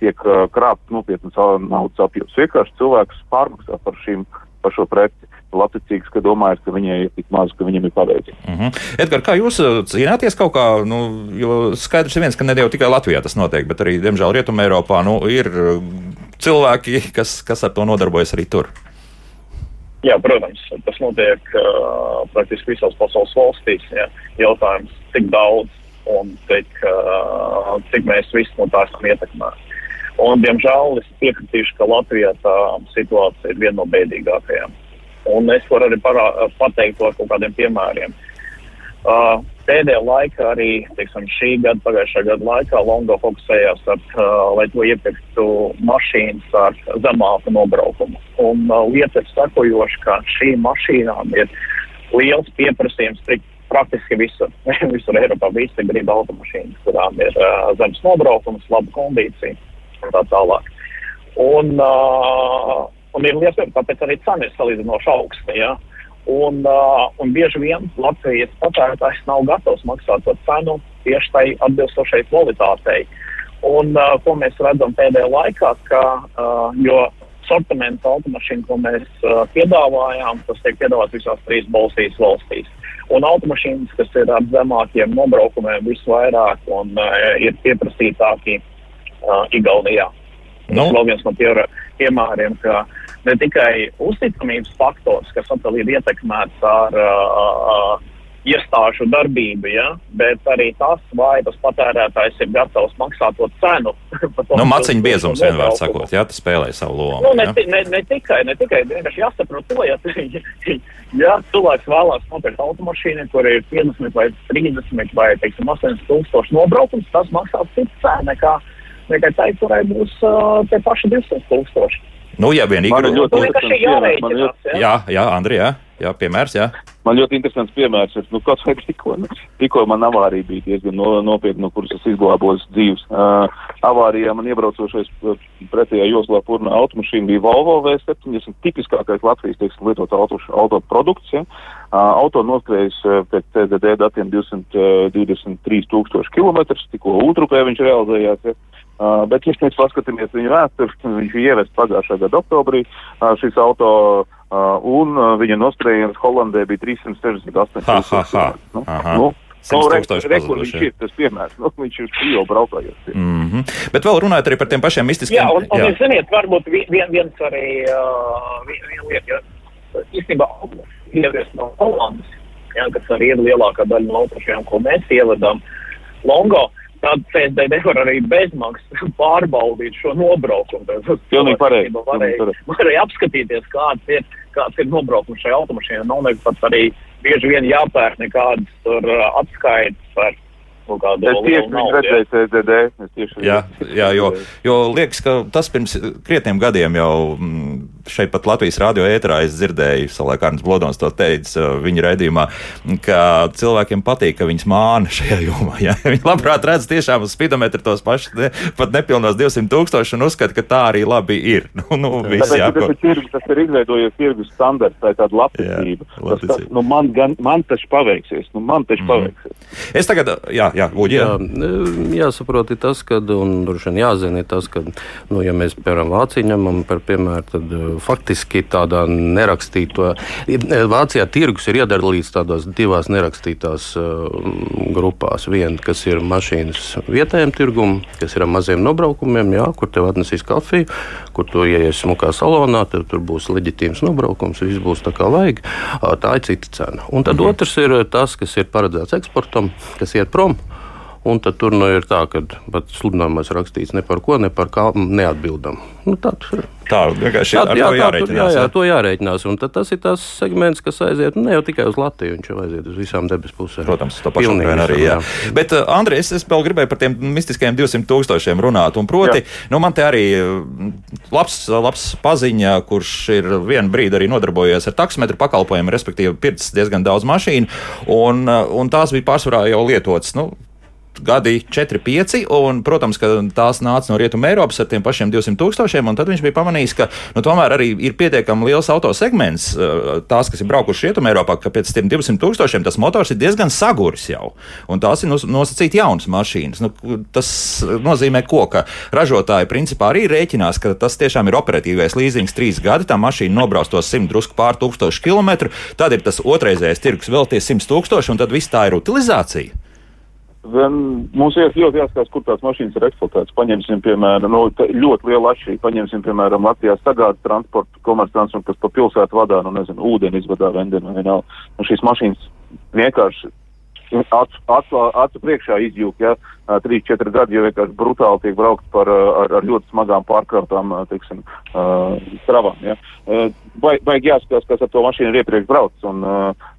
tiek 0.03 0.29
krāpts 0.55 0.95
nopietnas 0.95 1.39
naudas 1.69 2.05
apjoms. 2.09 2.37
Vienkārši 2.39 2.77
cilvēks 2.81 3.25
pārmaksā 3.33 3.81
par, 3.85 3.99
šīm, 4.05 4.27
par 4.65 4.77
šo 4.77 4.89
preci. 4.91 5.25
Labticīgs, 5.49 6.11
ka 6.13 6.21
domājas, 6.21 6.59
ka 6.61 6.75
viņai 6.75 6.97
ir 7.07 7.13
tik 7.17 7.25
maz, 7.33 7.55
ka 7.57 7.65
viņam 7.65 7.87
ir 7.89 7.93
paveicis. 7.97 8.35
Mm 8.45 8.57
-hmm. 8.59 8.81
Edgars, 9.01 9.25
kā 9.25 9.37
jūs 9.39 9.57
cīnāties 9.89 10.37
kaut 10.37 10.53
kā, 10.53 10.85
nu, 10.85 10.99
jo 11.41 11.73
skaidrs 11.73 12.17
ir 12.17 12.23
viens, 12.27 12.37
ka 12.37 12.45
ne 12.45 12.53
jau 12.53 12.69
tikai 12.69 12.91
Latvijā 12.93 13.23
tas 13.25 13.37
notiek, 13.37 13.65
bet 13.65 13.81
arī, 13.81 13.97
diemžēl, 13.97 14.35
Rietumē 14.37 14.69
Eiropā 14.69 15.01
nu, 15.05 15.25
ir 15.25 15.49
cilvēki, 16.39 17.01
kas, 17.17 17.41
kas 17.43 17.65
ar 17.65 17.71
to 17.71 17.85
nodarbojas 17.89 18.35
arī 18.37 18.45
tur. 18.45 18.69
Jā, 20.07 20.15
protams, 20.23 20.61
tas 20.87 20.99
notiek 21.03 21.55
uh, 21.59 22.23
praktiski 22.31 22.77
visās 22.77 22.95
pasaules 23.01 23.35
valstīs. 23.35 23.83
Ja. 23.91 24.07
Jautājums, 24.39 24.93
cik 25.15 25.27
daudz 25.33 25.73
un 26.15 26.31
cik, 26.47 26.69
uh, 26.87 27.75
cik 27.91 28.07
mēs 28.07 28.31
visi 28.35 28.55
no 28.61 28.69
tā 28.71 28.85
esam 28.87 29.09
ietekmēti. 29.11 29.67
Un, 30.23 30.43
diemžēl 30.43 31.01
es 31.03 31.11
piekritīšu, 31.23 31.77
ka 31.79 31.91
Latvijā 31.91 32.31
tā 32.43 32.55
situācija 32.95 33.53
ir 33.53 33.59
viena 33.59 33.81
no 33.81 33.87
bēdīgākajām. 33.91 34.75
Un 35.35 35.51
es 35.55 35.67
varu 35.71 35.87
arī 35.89 35.99
parā, 36.03 36.25
pateikt 36.59 36.99
to 36.99 37.11
ar 37.11 37.19
kaut 37.19 37.31
kādiem 37.35 37.55
piemēriem. 37.59 38.15
Uh, 39.03 39.43
pēdējā 39.69 40.01
laikā, 40.05 40.47
arī 40.55 40.71
teiksim, 40.97 41.27
šī 41.37 41.51
gada, 41.65 41.81
pagājušā 41.85 42.25
gada 42.29 42.49
laikā, 42.49 42.81
Longo 42.89 43.19
fokusējās, 43.23 43.85
ar, 43.93 44.01
uh, 44.17 44.57
lai 44.59 44.67
to 44.73 44.87
iepirktu 44.89 45.47
mašīnas 45.89 46.57
ar 46.63 46.79
zemāku 47.05 47.53
nobraukumu. 47.55 48.21
Un 48.43 48.67
uh, 48.73 48.87
lieta 48.93 49.23
ir 49.23 49.31
sakojoša, 49.35 50.03
ka 50.07 50.19
šīm 50.39 50.65
mašīnām 50.67 51.37
ir 51.37 51.53
liels 52.17 52.49
pieprasījums 52.57 53.23
praktiski 53.69 54.17
visur. 54.21 54.53
visur 54.95 55.21
Eiropā 55.21 55.53
visi 55.57 55.87
grib 55.91 56.13
automašīnas, 56.13 56.79
kurām 56.87 57.21
ir 57.21 57.35
uh, 57.37 57.73
zemes 57.81 58.01
nobraukums, 58.07 58.65
laba 58.73 58.95
kondīcija 58.97 59.57
un 60.03 60.15
tā 60.15 60.25
tālāk. 60.33 60.73
Un, 61.39 61.77
uh, 61.83 62.87
un 63.15 63.29
ir 63.29 63.37
liels, 63.39 63.61
tāpēc 63.77 64.07
arī 64.07 64.19
cena 64.25 64.49
ir 64.49 64.57
salīdzinoši 64.57 65.13
augsta. 65.13 65.57
Ja? 65.59 65.77
Un, 66.29 66.61
uh, 66.67 67.09
un 67.17 67.31
bieži 67.33 67.61
vien 67.63 67.87
Latvijas 67.97 68.51
patērētājs 68.61 69.23
nav 69.25 69.47
gatavs 69.49 69.85
maksāt 69.89 70.27
par 70.27 70.37
cenu 70.45 70.75
tieši 71.07 71.31
tai 71.33 71.45
atbilstošai 71.65 72.21
kvalitātei. 72.29 73.07
Un, 73.65 73.95
uh, 73.97 74.19
ko 74.25 74.35
mēs 74.37 74.59
redzam 74.61 74.93
pēdējā 74.99 75.31
laikā, 75.33 75.71
ka, 75.89 76.03
uh, 76.37 76.77
jo 76.85 77.07
sortiments 77.49 78.05
automašīnu, 78.05 78.67
ko 78.69 78.77
mēs 78.85 79.09
uh, 79.25 79.47
piedāvājām, 79.57 80.45
tas 80.51 80.61
tiek 80.67 80.77
piedāvāts 80.83 81.17
visās 81.17 81.41
trīs 81.49 81.73
Baltijas 81.73 82.21
valstīs. 82.21 82.69
Un 83.09 83.25
automašīnas, 83.25 83.97
kas 83.97 84.13
ir 84.21 84.29
ar 84.29 84.45
zemākiem 84.53 85.17
nobraukumiem, 85.17 85.89
visvairāk 85.89 86.69
un 86.69 86.93
uh, 87.01 87.19
ir 87.41 87.57
pieprasītāki 87.65 88.61
uh, 88.61 89.49
Igaunijā. 89.57 90.11
Nu. 90.69 90.83
Tas 90.83 90.93
vēl 90.93 91.09
viens 91.09 91.25
no 91.25 91.33
piemēriem, 91.41 92.61
ka 92.61 92.83
uh, 92.85 93.08
ne 93.29 93.37
tikai 93.41 93.73
uzticamības 94.03 94.75
faktors, 94.81 95.33
kas 95.37 95.51
atkal 95.55 95.77
ir 95.79 95.97
ietekmēts 95.99 96.65
ar 96.67 96.97
uh, 96.97 98.07
iestāžu 98.49 99.07
darbību, 99.11 99.69
ja, 99.73 99.89
bet 100.19 100.47
arī 100.51 100.71
tas, 100.79 101.01
vai 101.17 101.41
tas 101.47 101.57
patērētājs 101.63 102.39
ir 102.45 102.53
gatavs 102.55 102.95
maksāt 103.01 103.37
to 103.39 103.49
cenu. 103.63 103.95
nu, 104.61 104.67
maciņu 104.69 105.05
biezums 105.05 105.43
vienmēr 105.43 105.75
sakot, 105.79 106.13
jā, 106.15 106.25
tas 106.29 106.41
spēlē 106.41 106.71
savu 106.77 106.97
lomu. 107.01 107.21
Nu, 107.27 107.35
ne, 107.39 107.51
ne, 107.59 107.83
ne 107.91 108.03
tikai, 108.09 108.41
ne 108.49 108.55
tikai, 108.59 108.85
vienkārši 108.89 109.25
jāsaprot 109.25 109.69
to, 109.71 109.83
ja, 109.89 109.99
ja 111.23 111.37
cilvēks 111.53 111.91
vēlās 111.91 112.25
nopirkt 112.33 112.63
automašīnu, 112.63 113.29
kur 113.35 113.49
ir 113.51 113.63
50 113.73 114.17
vai 114.17 114.29
30 114.53 115.15
vai, 115.19 115.31
teiksim, 115.43 115.71
8 115.77 116.03
tūkstoši 116.09 116.57
nobraukums, 116.57 117.09
tas 117.15 117.31
maksās 117.35 117.69
citu 117.77 118.05
cenu 118.05 118.31
nekā, 118.31 118.59
nekā 119.13 119.33
tai, 119.37 119.51
kurai 119.61 119.83
būs 119.89 120.15
uh, 120.23 120.63
tie 120.71 120.81
paši 120.85 121.13
200 121.17 121.43
tūkstoši. 121.51 122.07
Nu, 122.39 122.53
ja 122.55 122.69
vien 122.71 122.87
Igor... 122.87 123.09
ļoti 123.11 123.43
interesants. 123.49 124.73
Jā, 124.79 124.95
jā, 125.11 125.27
Andri, 125.35 125.59
jā. 125.59 125.75
Jā, 125.99 126.13
piemērs, 126.15 126.53
jā. 126.55 126.69
Man 127.03 127.17
ļoti 127.19 127.35
interesants 127.41 127.73
piemērs 127.75 128.13
ir, 128.21 128.27
nu, 128.31 128.39
kaut 128.47 128.61
vai 128.63 128.77
tikko, 128.79 129.17
nu, 129.19 129.27
tikko 129.59 129.83
man 129.91 130.05
avārija 130.07 130.47
bija 130.47 130.63
diezgan 130.67 130.95
no, 130.95 131.09
nopietna, 131.27 131.65
no 131.65 131.71
kuras 131.75 131.91
es 131.97 132.05
izglābos 132.07 132.63
dzīves. 132.77 133.03
Uh, 133.11 133.49
avārijā 133.89 134.35
man 134.37 134.47
iebraucošais 134.47 135.11
pretējā 135.73 136.07
joslā 136.13 136.39
purna 136.47 136.71
automašīna 136.79 137.27
bija 137.33 137.43
Volvo 137.43 137.81
V70, 137.89 138.55
tipiskākais 138.63 139.27
Latvijas, 139.27 139.59
teiksim, 139.59 139.91
lietot 139.91 140.15
auto, 140.15 140.39
auto 140.55 140.79
produkts, 140.87 141.35
ja. 141.35 141.43
Uh, 141.89 141.99
auto 141.99 142.45
noskrējis 142.47 143.03
uh, 143.09 143.25
pēc 143.33 143.51
TDD 143.57 143.97
datiem 143.99 144.31
223 144.31 145.91
tūkstoši 145.91 146.37
kilometrus, 146.39 146.87
tikko 146.95 147.19
Ultrupē 147.25 147.65
viņš 147.73 147.83
realizējās, 147.89 148.53
ja. 148.53 148.59
Uh, 148.99 149.23
bet, 149.31 149.47
ja 149.47 149.55
mēs 149.63 149.77
paskatāmies 149.79 150.33
viņa 150.35 150.51
vēsturi, 150.51 150.95
viņš 151.07 151.35
ir 151.37 151.45
ievests 151.45 151.77
pagājušā 151.79 152.17
gada 152.25 152.41
oktobrī, 152.41 152.81
uh, 152.83 153.37
šis 153.39 153.59
auto, 153.63 153.91
uh, 154.27 154.57
un 154.83 155.13
uh, 155.15 155.35
viņa 155.39 155.59
nostājiens 155.61 156.19
Holandē 156.19 156.65
bija 156.67 156.83
368 156.83 157.87
tūkstoši. 157.87 158.49
Nu, 158.75 158.83
nu, 159.15 159.29
Nu, 159.69 159.81
re, 159.91 159.99
re, 160.01 160.39
viņš 160.41 160.75
ir 160.81 160.93
tas 160.97 161.11
piemērs, 161.19 161.57
nu, 161.61 161.69
viņš 161.77 161.97
ir 162.01 162.13
jau 162.33 162.45
braukājis. 162.49 162.95
Mm 163.11 163.49
-hmm. 163.51 163.91
Bet 163.93 164.07
vēl 164.07 164.21
runājot 164.25 164.47
arī 164.49 164.57
par 164.57 164.69
tiem 164.71 164.81
pašiem 164.81 165.07
mistiskiem. 165.07 165.43
Jā, 165.43 165.51
un, 165.53 165.67
un 165.75 165.83
jā. 165.83 165.91
ziniet, 165.99 166.31
varbūt 166.33 166.71
vien, 166.73 167.11
viens 167.11 167.43
arī 167.51 167.85
uh, 167.85 168.63
viena 168.65 169.03
lieta, 169.11 169.27
jo 169.35 170.05
īstenībā 170.15 170.47
ievies 171.13 171.51
no 171.59 171.69
Holandas, 171.79 172.31
jā, 172.77 172.87
kas 172.95 173.11
arī 173.19 173.33
ir 173.35 173.43
lielākā 173.43 173.85
daļa 173.85 174.07
no 174.07 174.25
autošiem, 174.25 174.65
ko 174.65 174.81
mēs 174.81 175.05
ievedam. 175.11 175.61
Longo, 176.25 176.71
Tad 177.05 177.23
CSDD 177.33 177.79
var 177.85 178.01
arī 178.03 178.19
bezmaksas 178.27 179.13
pārbaudīt 179.21 179.99
šo 180.01 180.17
nobraukumu. 180.19 180.89
Tas 180.89 181.23
pilnīgi 181.33 181.61
pareizi. 181.61 181.95
Varēja, 182.09 182.51
varēja 182.71 183.05
apskatīties, 183.07 183.71
kāds 183.75 184.15
ir, 184.19 184.27
kāds 184.57 184.81
ir 184.83 184.91
nobraukums 184.91 185.45
šai 185.45 185.55
automašīnai. 185.61 186.09
Nav 186.11 186.27
nekad 186.27 186.69
arī 186.71 186.89
bieži 187.23 187.55
vien 187.55 187.67
jāpērk 187.69 188.19
nekādas 188.23 188.77
tur 188.87 189.07
uh, 189.07 189.25
atskaites 189.41 190.15
par 190.19 190.37
kaut 190.89 191.03
kādu 191.03 191.29
es 191.29 191.41
tieši 191.45 191.83
redzēju 191.95 192.29
CDD. 192.33 192.79
Es 193.05 193.11
tieši 193.17 193.45
jā, 193.45 193.59
jā 193.99 194.09
jo, 194.17 194.31
jo 194.65 194.77
liekas, 194.97 195.21
ka 195.25 195.35
tas 195.55 195.69
pirms 195.73 195.97
krietniem 196.27 196.61
gadiem 196.63 196.97
jau 196.99 197.13
mm, 197.37 197.68
šeit 198.09 198.33
pat 198.33 198.47
Latvijas 198.47 198.79
radio 198.81 199.07
ēterā 199.09 199.43
es 199.47 199.57
dzirdēju, 199.59 200.09
Salē 200.13 200.39
Kārnas 200.41 200.65
Blodons 200.65 200.99
to 201.01 201.11
teica 201.15 201.61
uh, 201.61 201.77
viņa 201.85 202.05
raidījumā, 202.09 202.47
ka 203.05 203.21
cilvēkiem 203.59 204.03
patīk, 204.07 204.39
ka 204.41 204.49
viņas 204.49 204.67
māna 204.71 205.13
šajā 205.19 205.41
jomā. 205.45 205.79
Ja? 205.85 205.97
Viņi 206.05 206.25
labprāt 206.27 206.67
redz 206.69 206.89
tiešām 206.91 207.27
uz 207.27 207.35
spidometru 207.37 207.83
tos 207.85 208.03
pašus, 208.05 208.35
ne, 208.39 208.51
pat 208.79 208.95
nepilnos 208.95 209.39
200 209.39 209.69
tūkstoši 209.73 210.17
un 210.19 210.27
uzskata, 210.29 210.57
ka 210.57 210.65
tā 210.67 210.83
arī 210.93 211.05
labi 211.09 211.41
ir. 211.57 211.69
Nu, 211.89 211.97
nu, 211.97 212.09
viss, 212.27 212.51
Tāpēc, 212.51 212.59
jā, 212.59 212.67
tas, 212.75 212.89
ir 212.91 212.97
tirgus, 213.01 213.29
tas 213.33 213.45
ir 213.53 213.61
izveidojies 213.63 214.17
tirgus 214.19 214.49
standarts, 214.51 214.97
tā 215.01 215.13
ir 215.13 215.17
tāda 215.17 215.39
labticība. 215.39 216.07
Tas, 216.17 216.43
tas, 216.43 216.65
nu, 216.75 216.83
man, 216.85 217.09
gan, 217.15 217.37
man 217.45 217.63
taču 217.65 217.87
paveiksies, 217.93 218.49
nu, 218.53 218.61
man 218.67 218.85
taču 218.89 219.07
mm. 219.07 219.09
paveiksies. 219.09 219.79
Es 219.97 220.11
tagad, 220.11 220.35
jā, 220.53 220.67
jā, 220.77 220.89
Uģi, 220.93 221.17
jā. 221.17 221.29
jā. 221.39 221.71
Jāsaprot 222.19 222.75
tas, 222.83 223.01
ka, 223.09 223.23
un 223.39 223.55
droši 223.69 223.89
vien 223.89 224.03
jāzina 224.03 224.43
tas, 224.51 224.69
ka, 224.73 224.83
nu, 225.31 225.41
ja 225.47 225.55
mēs, 225.57 225.79
piemēram, 225.79 226.13
Vāciju 226.13 226.51
ņemam 226.51 226.83
par 226.89 227.01
piemēru, 227.09 227.47
tad 227.55 227.78
faktiski 228.05 228.63
tādā 228.67 229.05
nerakstīto. 229.09 230.13
Vācijā 230.93 231.27
tirgus 231.33 231.69
ir 231.71 231.83
iedalīts 231.83 232.33
tādās 232.35 232.67
divās 232.79 233.11
nerakstītās 233.13 233.91
uh, 234.01 234.29
grupās. 234.95 235.49
Viena, 235.51 235.77
kas 235.83 236.05
ir 236.09 236.23
mašīnas 236.25 237.09
vietējiem 237.09 237.55
tirgumam, 237.57 238.01
kas 238.21 238.37
ir 238.37 238.47
ar 238.47 238.53
maziem 238.53 238.83
nobraukumiem, 238.85 239.55
jā, 239.59 239.69
kur 239.79 239.93
tev 239.93 240.09
atnesīs 240.11 240.47
kafiju, 240.47 240.89
kur 241.37 241.49
tu 241.49 241.67
ieies 241.69 242.03
smukā 242.03 242.33
salonā, 242.37 242.85
tad 242.91 243.09
tur 243.11 243.23
būs 243.25 243.51
leģitīms 243.53 244.03
nobraukums, 244.07 244.63
viss 244.65 244.83
būs 244.83 245.05
tā 245.07 245.15
kā 245.17 245.31
vajag. 245.33 245.63
Tā 246.23 246.35
ir 246.39 246.47
cita 246.47 246.75
cena. 246.81 247.07
Un 247.13 247.27
tad 247.27 247.39
mhm. 247.39 247.53
otrs 247.53 247.77
ir 247.83 247.97
tas, 248.11 248.37
kas 248.39 248.57
ir 248.61 248.71
paredzēts 248.73 249.17
eksportam, 249.19 249.73
kas 250.01 250.17
iet 250.19 250.33
prom. 250.35 250.59
Un 251.29 251.43
tad 251.45 251.59
tur 251.61 251.75
nu, 251.77 251.85
ir 251.93 252.07
tā, 252.09 252.23
ka 252.31 252.41
pat 252.73 252.89
sludinājumos 252.95 253.53
rakstīts 253.53 253.93
ne 253.97 254.05
par 254.07 254.23
ko, 254.25 254.39
ne 254.41 254.49
par 254.55 254.71
kā 254.73 254.89
neatbildam. 254.97 255.81
Nu, 256.09 256.17
tā 256.17 256.33
ir. 256.57 256.65
Tā 256.89 257.03
vienkārši 257.13 257.59
ir. 257.59 257.71
Jā, 257.77 257.89
jā, 257.93 258.11
jā, 258.33 258.45
jā, 258.55 258.63
to 258.73 258.83
jārēķinās. 258.87 259.45
Un 259.51 259.59
tas 259.61 259.91
ir 259.93 260.01
tas 260.01 260.23
segments, 260.39 260.81
kas 260.85 261.03
aiziet 261.05 261.37
nu, 261.37 261.45
ne 261.45 261.57
jau 261.59 261.65
tikai 261.67 261.85
uz 261.91 261.99
Latviju, 262.01 262.39
viņš 262.39 262.49
jau 262.49 262.57
aiziet 262.63 262.87
uz 262.89 262.97
visām 262.97 263.29
debesu 263.29 263.57
pusēm. 263.59 263.85
Protams, 263.89 264.21
to 264.25 264.33
pašu 264.33 264.55
arī. 264.57 264.97
Jā. 265.03 265.19
Jā. 265.19 265.53
Bet, 265.57 265.75
uh, 265.77 265.85
Andrej, 265.99 266.23
es, 266.25 266.33
es 266.39 266.47
vēl 266.49 266.65
gribēju 266.71 266.89
par 266.89 267.01
tiem 267.03 267.17
mistiskajiem 267.37 267.77
200 267.77 268.09
tūkstošiem 268.09 268.63
runāt. 268.65 268.97
Un 269.01 269.11
proti, 269.11 269.43
jā. 269.43 269.69
nu, 269.75 269.83
man 269.85 269.97
te 269.97 270.07
arī 270.07 270.25
uh, 270.41 270.89
labs, 271.35 271.59
labs 271.69 272.07
paziņa, 272.25 272.79
kurš 272.89 273.13
ir 273.37 273.51
vienu 273.69 273.93
brīdi 273.93 274.17
arī 274.17 274.31
nodarbojies 274.33 274.89
ar 274.89 274.97
taksometru 275.03 275.37
pakalpojumu, 275.41 275.93
respektīvi 275.93 276.39
pircis 276.41 276.73
diezgan 276.77 277.05
daudz 277.05 277.29
mašīnu, 277.29 277.69
un, 278.17 278.47
uh, 278.49 278.65
un 278.81 278.89
tās 278.93 279.13
bija 279.13 279.29
pārsvarā 279.29 279.67
jau 279.69 279.85
lietotas. 279.85 280.33
Nu, 280.39 280.55
gadi 281.25 281.61
4, 281.71 282.01
5, 282.05 282.45
un, 282.55 282.83
protams, 282.87 283.19
ka 283.21 283.31
tās 283.55 283.83
nāca 283.85 284.13
no 284.13 284.19
Rietuma 284.21 284.51
Eiropas 284.51 284.81
ar 284.83 284.89
tiem 284.91 285.05
pašiem 285.05 285.33
200 285.33 285.59
tūkstošiem, 285.61 286.09
un 286.09 286.19
tad 286.19 286.31
viņš 286.31 286.43
bija 286.45 286.57
pamanījis, 286.57 286.95
ka 286.99 287.09
nu, 287.37 287.43
tomēr 287.45 287.75
arī 287.77 287.91
ir 288.09 288.17
pietiekami 288.19 288.69
liels 288.69 288.91
auto 288.93 289.13
segments, 289.17 289.71
eh, 289.77 290.21
tās, 290.29 290.51
kas 290.53 290.63
ir 290.63 290.71
braukuši 290.71 291.09
Rietuma 291.09 291.33
Eiropā, 291.33 291.59
ka 291.63 291.73
pēc 291.75 291.93
tiem 291.95 292.11
200 292.11 292.41
tūkstošiem 292.43 292.87
tas 292.87 292.99
motors 293.01 293.33
ir 293.35 293.41
diezgan 293.41 293.73
saguris 293.73 294.29
jau, 294.31 294.53
un 294.89 295.03
tās 295.03 295.25
ir 295.25 295.33
nosacīti 295.33 296.01
jaunas 296.01 296.29
mašīnas. 296.31 296.83
Nu, 296.85 296.93
tas 297.33 297.49
nozīmē, 297.85 298.45
ko, 298.49 298.67
ka 298.71 298.85
ražotāji 299.15 299.71
principā 299.71 300.13
arī 300.13 300.27
rēķinās, 300.31 300.81
ka 300.83 300.95
tas 300.99 301.19
tiešām 301.21 301.51
ir 301.51 301.59
operatīvais 301.59 302.17
līzings 302.19 302.57
trīs 302.57 302.83
gadi, 302.85 303.09
tā 303.09 303.19
mašīna 303.21 303.55
nobrauc 303.55 303.91
tos 303.91 304.11
100 304.13 304.31
drusku 304.31 304.57
pār 304.59 304.79
tūkstošu 304.81 305.25
kilometru, 305.25 305.73
tad 305.97 306.15
ir 306.17 306.25
tas 306.25 306.43
otrreizējais 306.45 307.03
tirgus 307.03 307.33
vēl 307.33 307.49
tie 307.51 307.61
100 307.63 307.89
tūkstoši, 307.91 308.35
un 308.35 308.41
tad 308.41 308.55
viss 308.55 308.71
tā 308.73 308.89
ir 308.89 308.99
utilizācija. 308.99 309.88
Mums 310.69 311.57
ir 311.57 311.73
ļoti 311.77 312.01
jāskatās, 312.03 312.29
kur 312.33 312.43
tās 312.45 312.65
mašīnas 312.65 312.97
ir 312.99 313.07
eksploatētas. 313.09 313.55
Paņemsim, 313.57 314.03
piemēram, 314.05 314.53
nu, 314.53 314.67
ļoti 314.77 315.31
liela 315.31 315.55
atšķirība. 315.55 315.85
Paņemsim, 315.87 316.25
piemēram, 316.27 316.67
Latvijā 316.69 316.99
sagādas 317.01 317.41
transportu, 317.47 318.03
komerctransportu, 318.09 318.67
kas 318.69 318.83
pa 318.83 318.91
pilsētu 318.99 319.39
vadā, 319.39 319.63
nu, 319.65 319.73
nezinu, 319.79 320.05
ūdeni 320.13 320.43
izvadā, 320.43 320.73
vendenu, 320.77 321.15
vienalga. 321.17 321.63
Nu, 321.79 321.89
šīs 321.89 322.05
mašīnas 322.05 322.51
vienkārši 322.99 323.53
acu, 324.13 324.61
acu, 324.67 325.01
acu 325.25 325.43
priekšā 325.43 325.79
izjūg, 325.89 326.15
ja, 326.23 326.35
3-4 326.69 327.33
gadi 327.33 327.57
jau 327.57 327.65
vienkārši 327.65 327.97
brutāli 327.97 328.43
tiek 328.43 328.57
braukt 328.59 328.85
par, 328.93 329.09
ar, 329.09 329.53
ar 329.61 329.67
ļoti 329.67 329.89
smagām 329.93 330.27
pārkrautām, 330.29 330.93
teiksim, 331.09 331.41
stravām, 332.45 332.77
ja. 332.85 332.99
Vai 333.81 334.19
jāskatās, 334.25 334.67
kas 334.69 334.85
ar 334.85 334.91
to 334.93 335.03
mašīnu 335.05 335.33
ir 335.33 335.41
iepriekš 335.43 335.69
braucis, 335.69 336.05
un 336.09 336.25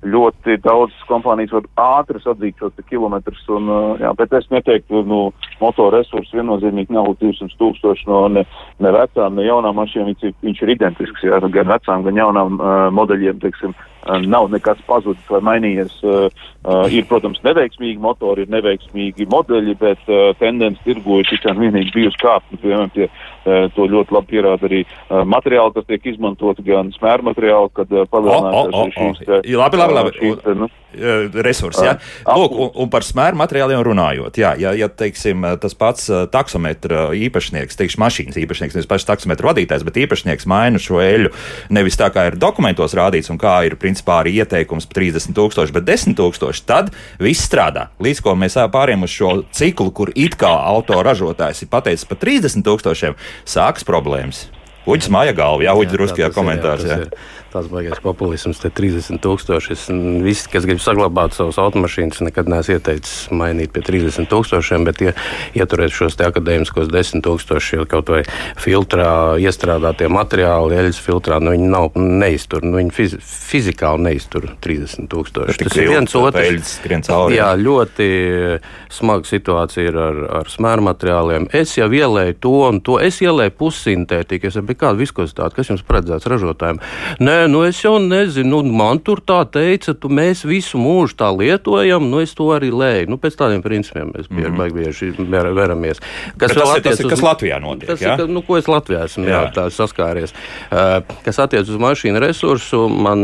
ļoti 0.05 0.59
daudz 0.65 0.95
kompānijas 1.09 1.53
var 1.55 1.67
ātri 1.99 2.21
sadzīt 2.23 2.61
šos 2.61 2.77
kilometrus, 2.89 3.41
un, 3.55 3.69
jā, 4.01 4.13
bet 4.19 4.33
es 4.37 4.49
neteiktu, 4.53 5.03
nu, 5.09 5.21
motora 5.61 5.99
resursi 5.99 6.37
viennozīmīgi 6.37 6.95
nav 6.95 7.13
200 7.21 7.57
tūkstoši 7.59 8.09
no 8.09 8.23
ne, 8.33 8.45
ne 8.83 8.93
vecām, 8.95 9.37
ne 9.37 9.47
jaunām 9.47 9.77
mašīnām, 9.79 10.11
viņš, 10.13 10.35
viņš 10.45 10.65
ir 10.65 10.73
identisks, 10.75 11.25
jā, 11.25 11.41
gan 11.49 11.71
vecām, 11.73 12.05
gan 12.05 12.21
jaunām 12.21 12.59
uh, 12.59 12.75
modeļiem, 12.95 13.41
teiksim, 13.43 13.75
nav 14.25 14.49
nekas 14.51 14.79
pazudis 14.87 15.29
vai 15.29 15.41
mainījies. 15.43 15.97
Uh, 16.03 16.29
uh, 16.63 16.85
ir, 16.91 17.05
protams, 17.09 17.41
neveiksmīgi 17.43 17.99
motori, 18.01 18.45
ir 18.45 18.53
neveiksmīgi 18.53 19.27
modeļi, 19.29 19.75
bet 19.81 20.11
uh, 20.11 20.29
tendence 20.39 20.81
tirgu 20.85 21.21
ir 21.21 21.29
tikai 21.29 21.53
un 21.55 21.63
vienīgi 21.65 21.95
bijusi 21.95 22.21
kāpt. 22.21 22.51
Piemēram, 22.61 22.91
tie, 22.95 23.09
uh, 23.09 23.67
to 23.75 23.87
ļoti 23.91 24.15
labi 24.15 24.33
pierāda 24.35 24.69
arī 24.69 24.83
uh, 24.85 25.23
materiāli, 25.27 25.75
kas 25.77 25.87
tiek 25.89 26.11
izmantoti, 26.13 26.65
gan 26.67 26.93
smēra 26.95 27.29
materiāli, 27.31 27.73
kad 27.79 27.95
uh, 27.95 28.05
palielinās 28.11 28.59
oh, 28.59 28.69
oh, 28.69 28.85
oh, 28.85 28.93
šīs. 28.97 29.25
Te, 29.25 29.41
labi, 29.57 29.81
labi, 29.81 29.97
labi. 29.99 30.15
Šīs, 30.19 30.39
te, 30.45 30.57
nu, 30.59 30.69
resursi. 31.45 31.85
Ja? 31.85 31.97
Lūk, 32.25 32.53
un, 32.53 32.71
un 32.83 32.89
par 32.91 33.05
smēru 33.05 33.37
materiāliem 33.39 33.81
runājot, 33.85 34.39
jā, 34.41 34.53
ja, 34.59 34.73
ja 34.77 34.89
teiksim, 34.89 35.45
tas 35.61 35.75
pats 35.77 36.09
taksometra 36.33 37.09
īpašnieks, 37.15 37.77
teikšu, 37.77 37.99
mašīnas 38.01 38.39
īpašnieks, 38.41 38.77
nevis 38.77 38.89
pašs 38.89 39.07
taksometra 39.09 39.51
vadītājs, 39.51 39.85
bet 39.85 39.99
īpašnieks 40.05 40.47
maina 40.49 40.81
šo 40.81 41.01
eļu 41.03 41.33
nevis 41.75 41.99
tā, 41.99 42.09
kā 42.13 42.29
ir 42.29 42.39
dokumentos 42.41 42.95
rādīts 42.97 43.29
un 43.29 43.39
kā 43.41 43.59
ir 43.67 43.77
principā 43.79 44.21
arī 44.23 44.39
ieteikums 44.41 44.89
par 44.89 45.01
30 45.01 45.37
tūkstoši, 45.37 45.75
bet 45.77 45.87
10 45.87 46.17
tūkstoši, 46.17 46.65
tad 46.69 46.91
viss 47.21 47.45
strādā. 47.45 47.89
Līdz 48.01 48.23
ko 48.25 48.35
mēs 48.39 48.57
pāriem 48.73 49.05
uz 49.05 49.13
šo 49.13 49.39
ciklu, 49.69 49.91
kur 49.95 50.13
it 50.17 50.37
kā 50.39 50.51
autoražotājs 50.73 51.63
ir 51.63 51.71
pateicis 51.71 52.07
par 52.09 52.19
30 52.21 52.65
tūkstošiem, 52.65 53.17
sākas 53.47 53.87
problēmas. 53.87 54.47
Uģis 54.89 55.11
māja 55.13 55.35
galva, 55.37 55.65
jā, 55.67 55.75
Uģis 55.77 55.93
druskajā 55.93 56.31
komentārā 56.33 56.97
tās 57.53 57.67
baigais 57.71 57.99
populisms, 58.03 58.59
te 58.61 58.71
30 58.73 59.19
tūkstoši. 59.23 59.77
Visi, 60.25 60.47
kas 60.51 60.67
grib 60.67 60.81
saglabāt 60.83 61.35
savus 61.37 61.59
automašīnas, 61.61 62.21
nekad 62.25 62.49
neesmu 62.51 62.77
ieteicis 62.77 63.29
mainīt 63.35 63.73
pie 63.75 63.83
30 63.85 64.29
tūkstošiem, 64.31 64.85
bet 64.87 65.03
ja, 65.03 65.13
ieturēt 65.57 65.93
šos 65.95 66.17
akadēmiskos 66.29 66.91
10 66.91 67.23
tūkstoši 67.25 67.81
kaut 67.89 68.11
vai 68.13 68.21
filtrā 68.59 69.37
iestrādātie 69.41 70.09
materiāli, 70.11 70.77
eļļas 70.79 71.01
filtrā, 71.03 71.39
nu 71.43 71.53
viņi 71.55 71.69
nav 71.71 71.97
neiztur, 71.99 72.65
nu 72.65 72.79
viņi 72.79 72.93
fiz, 72.95 73.15
fizikāli 73.23 74.05
neiztur 74.09 74.49
30 74.63 75.09
tūkstoši. 75.11 75.63
Tas 75.65 75.77
ir 75.79 75.91
viens 75.93 76.15
otrs. 76.19 76.77
Jā, 77.33 77.49
ļoti 77.59 78.09
smaga 78.93 79.27
situācija 79.29 79.89
ir 79.89 79.99
ar, 79.99 80.21
ar 80.41 80.51
smēru 80.51 80.85
materiāliem. 80.89 81.49
Es 81.55 81.75
jau 81.77 81.89
ielēju 81.89 82.37
to 82.43 82.55
un 82.69 82.81
to, 82.85 82.99
es 83.03 83.21
ielēju 83.23 83.55
pussintētiku, 83.59 84.49
es 84.49 84.59
biju 84.59 84.83
kāda 84.85 84.99
viskozitāte, 84.99 85.57
kas 85.57 85.71
jums 85.71 85.85
paredzēts 85.87 86.27
ražotājiem. 86.29 86.81
Nē, 87.23 87.38
Nē, 87.39 87.45
nu 87.47 87.61
es 87.63 87.77
jau 87.79 87.93
nezinu, 88.03 88.57
nu, 88.59 88.73
man 88.75 88.97
tur 88.99 89.21
tā 89.23 89.37
teica, 89.47 89.93
tu 89.95 90.09
mēs 90.11 90.41
visu 90.43 90.75
mūžu 90.81 91.15
tā 91.21 91.29
lietojam, 91.31 92.09
nu 92.11 92.19
es 92.19 92.33
to 92.35 92.49
arī 92.51 92.67
lēju. 92.67 93.07
Nu, 93.13 93.17
pēc 93.21 93.37
tādiem 93.39 93.61
principiem 93.63 94.09
mēs 94.11 94.27
mm 94.27 94.41
-hmm. 94.43 94.73
bieži 94.75 95.13
veramies. 95.55 96.01
Kas, 96.37 96.51
tas, 96.51 96.75
ir, 96.75 96.83
tas 96.83 96.99
ir 96.99 97.07
kas 97.09 97.21
Latvijā 97.23 97.61
notiek? 97.61 97.87
Tas 97.87 98.01
jā? 98.01 98.17
ir, 98.19 98.27
nu, 98.27 98.41
ko 98.41 98.57
es 98.57 98.67
Latvijā 98.67 99.05
esmu 99.05 99.23
jā. 99.23 99.51
Jā, 99.55 99.69
saskāries. 99.69 100.33
Uh, 100.71 101.03
kas 101.23 101.39
attiec 101.39 101.69
uz 101.69 101.77
mašīnu 101.79 102.19
resursu, 102.19 102.89
man 102.89 103.19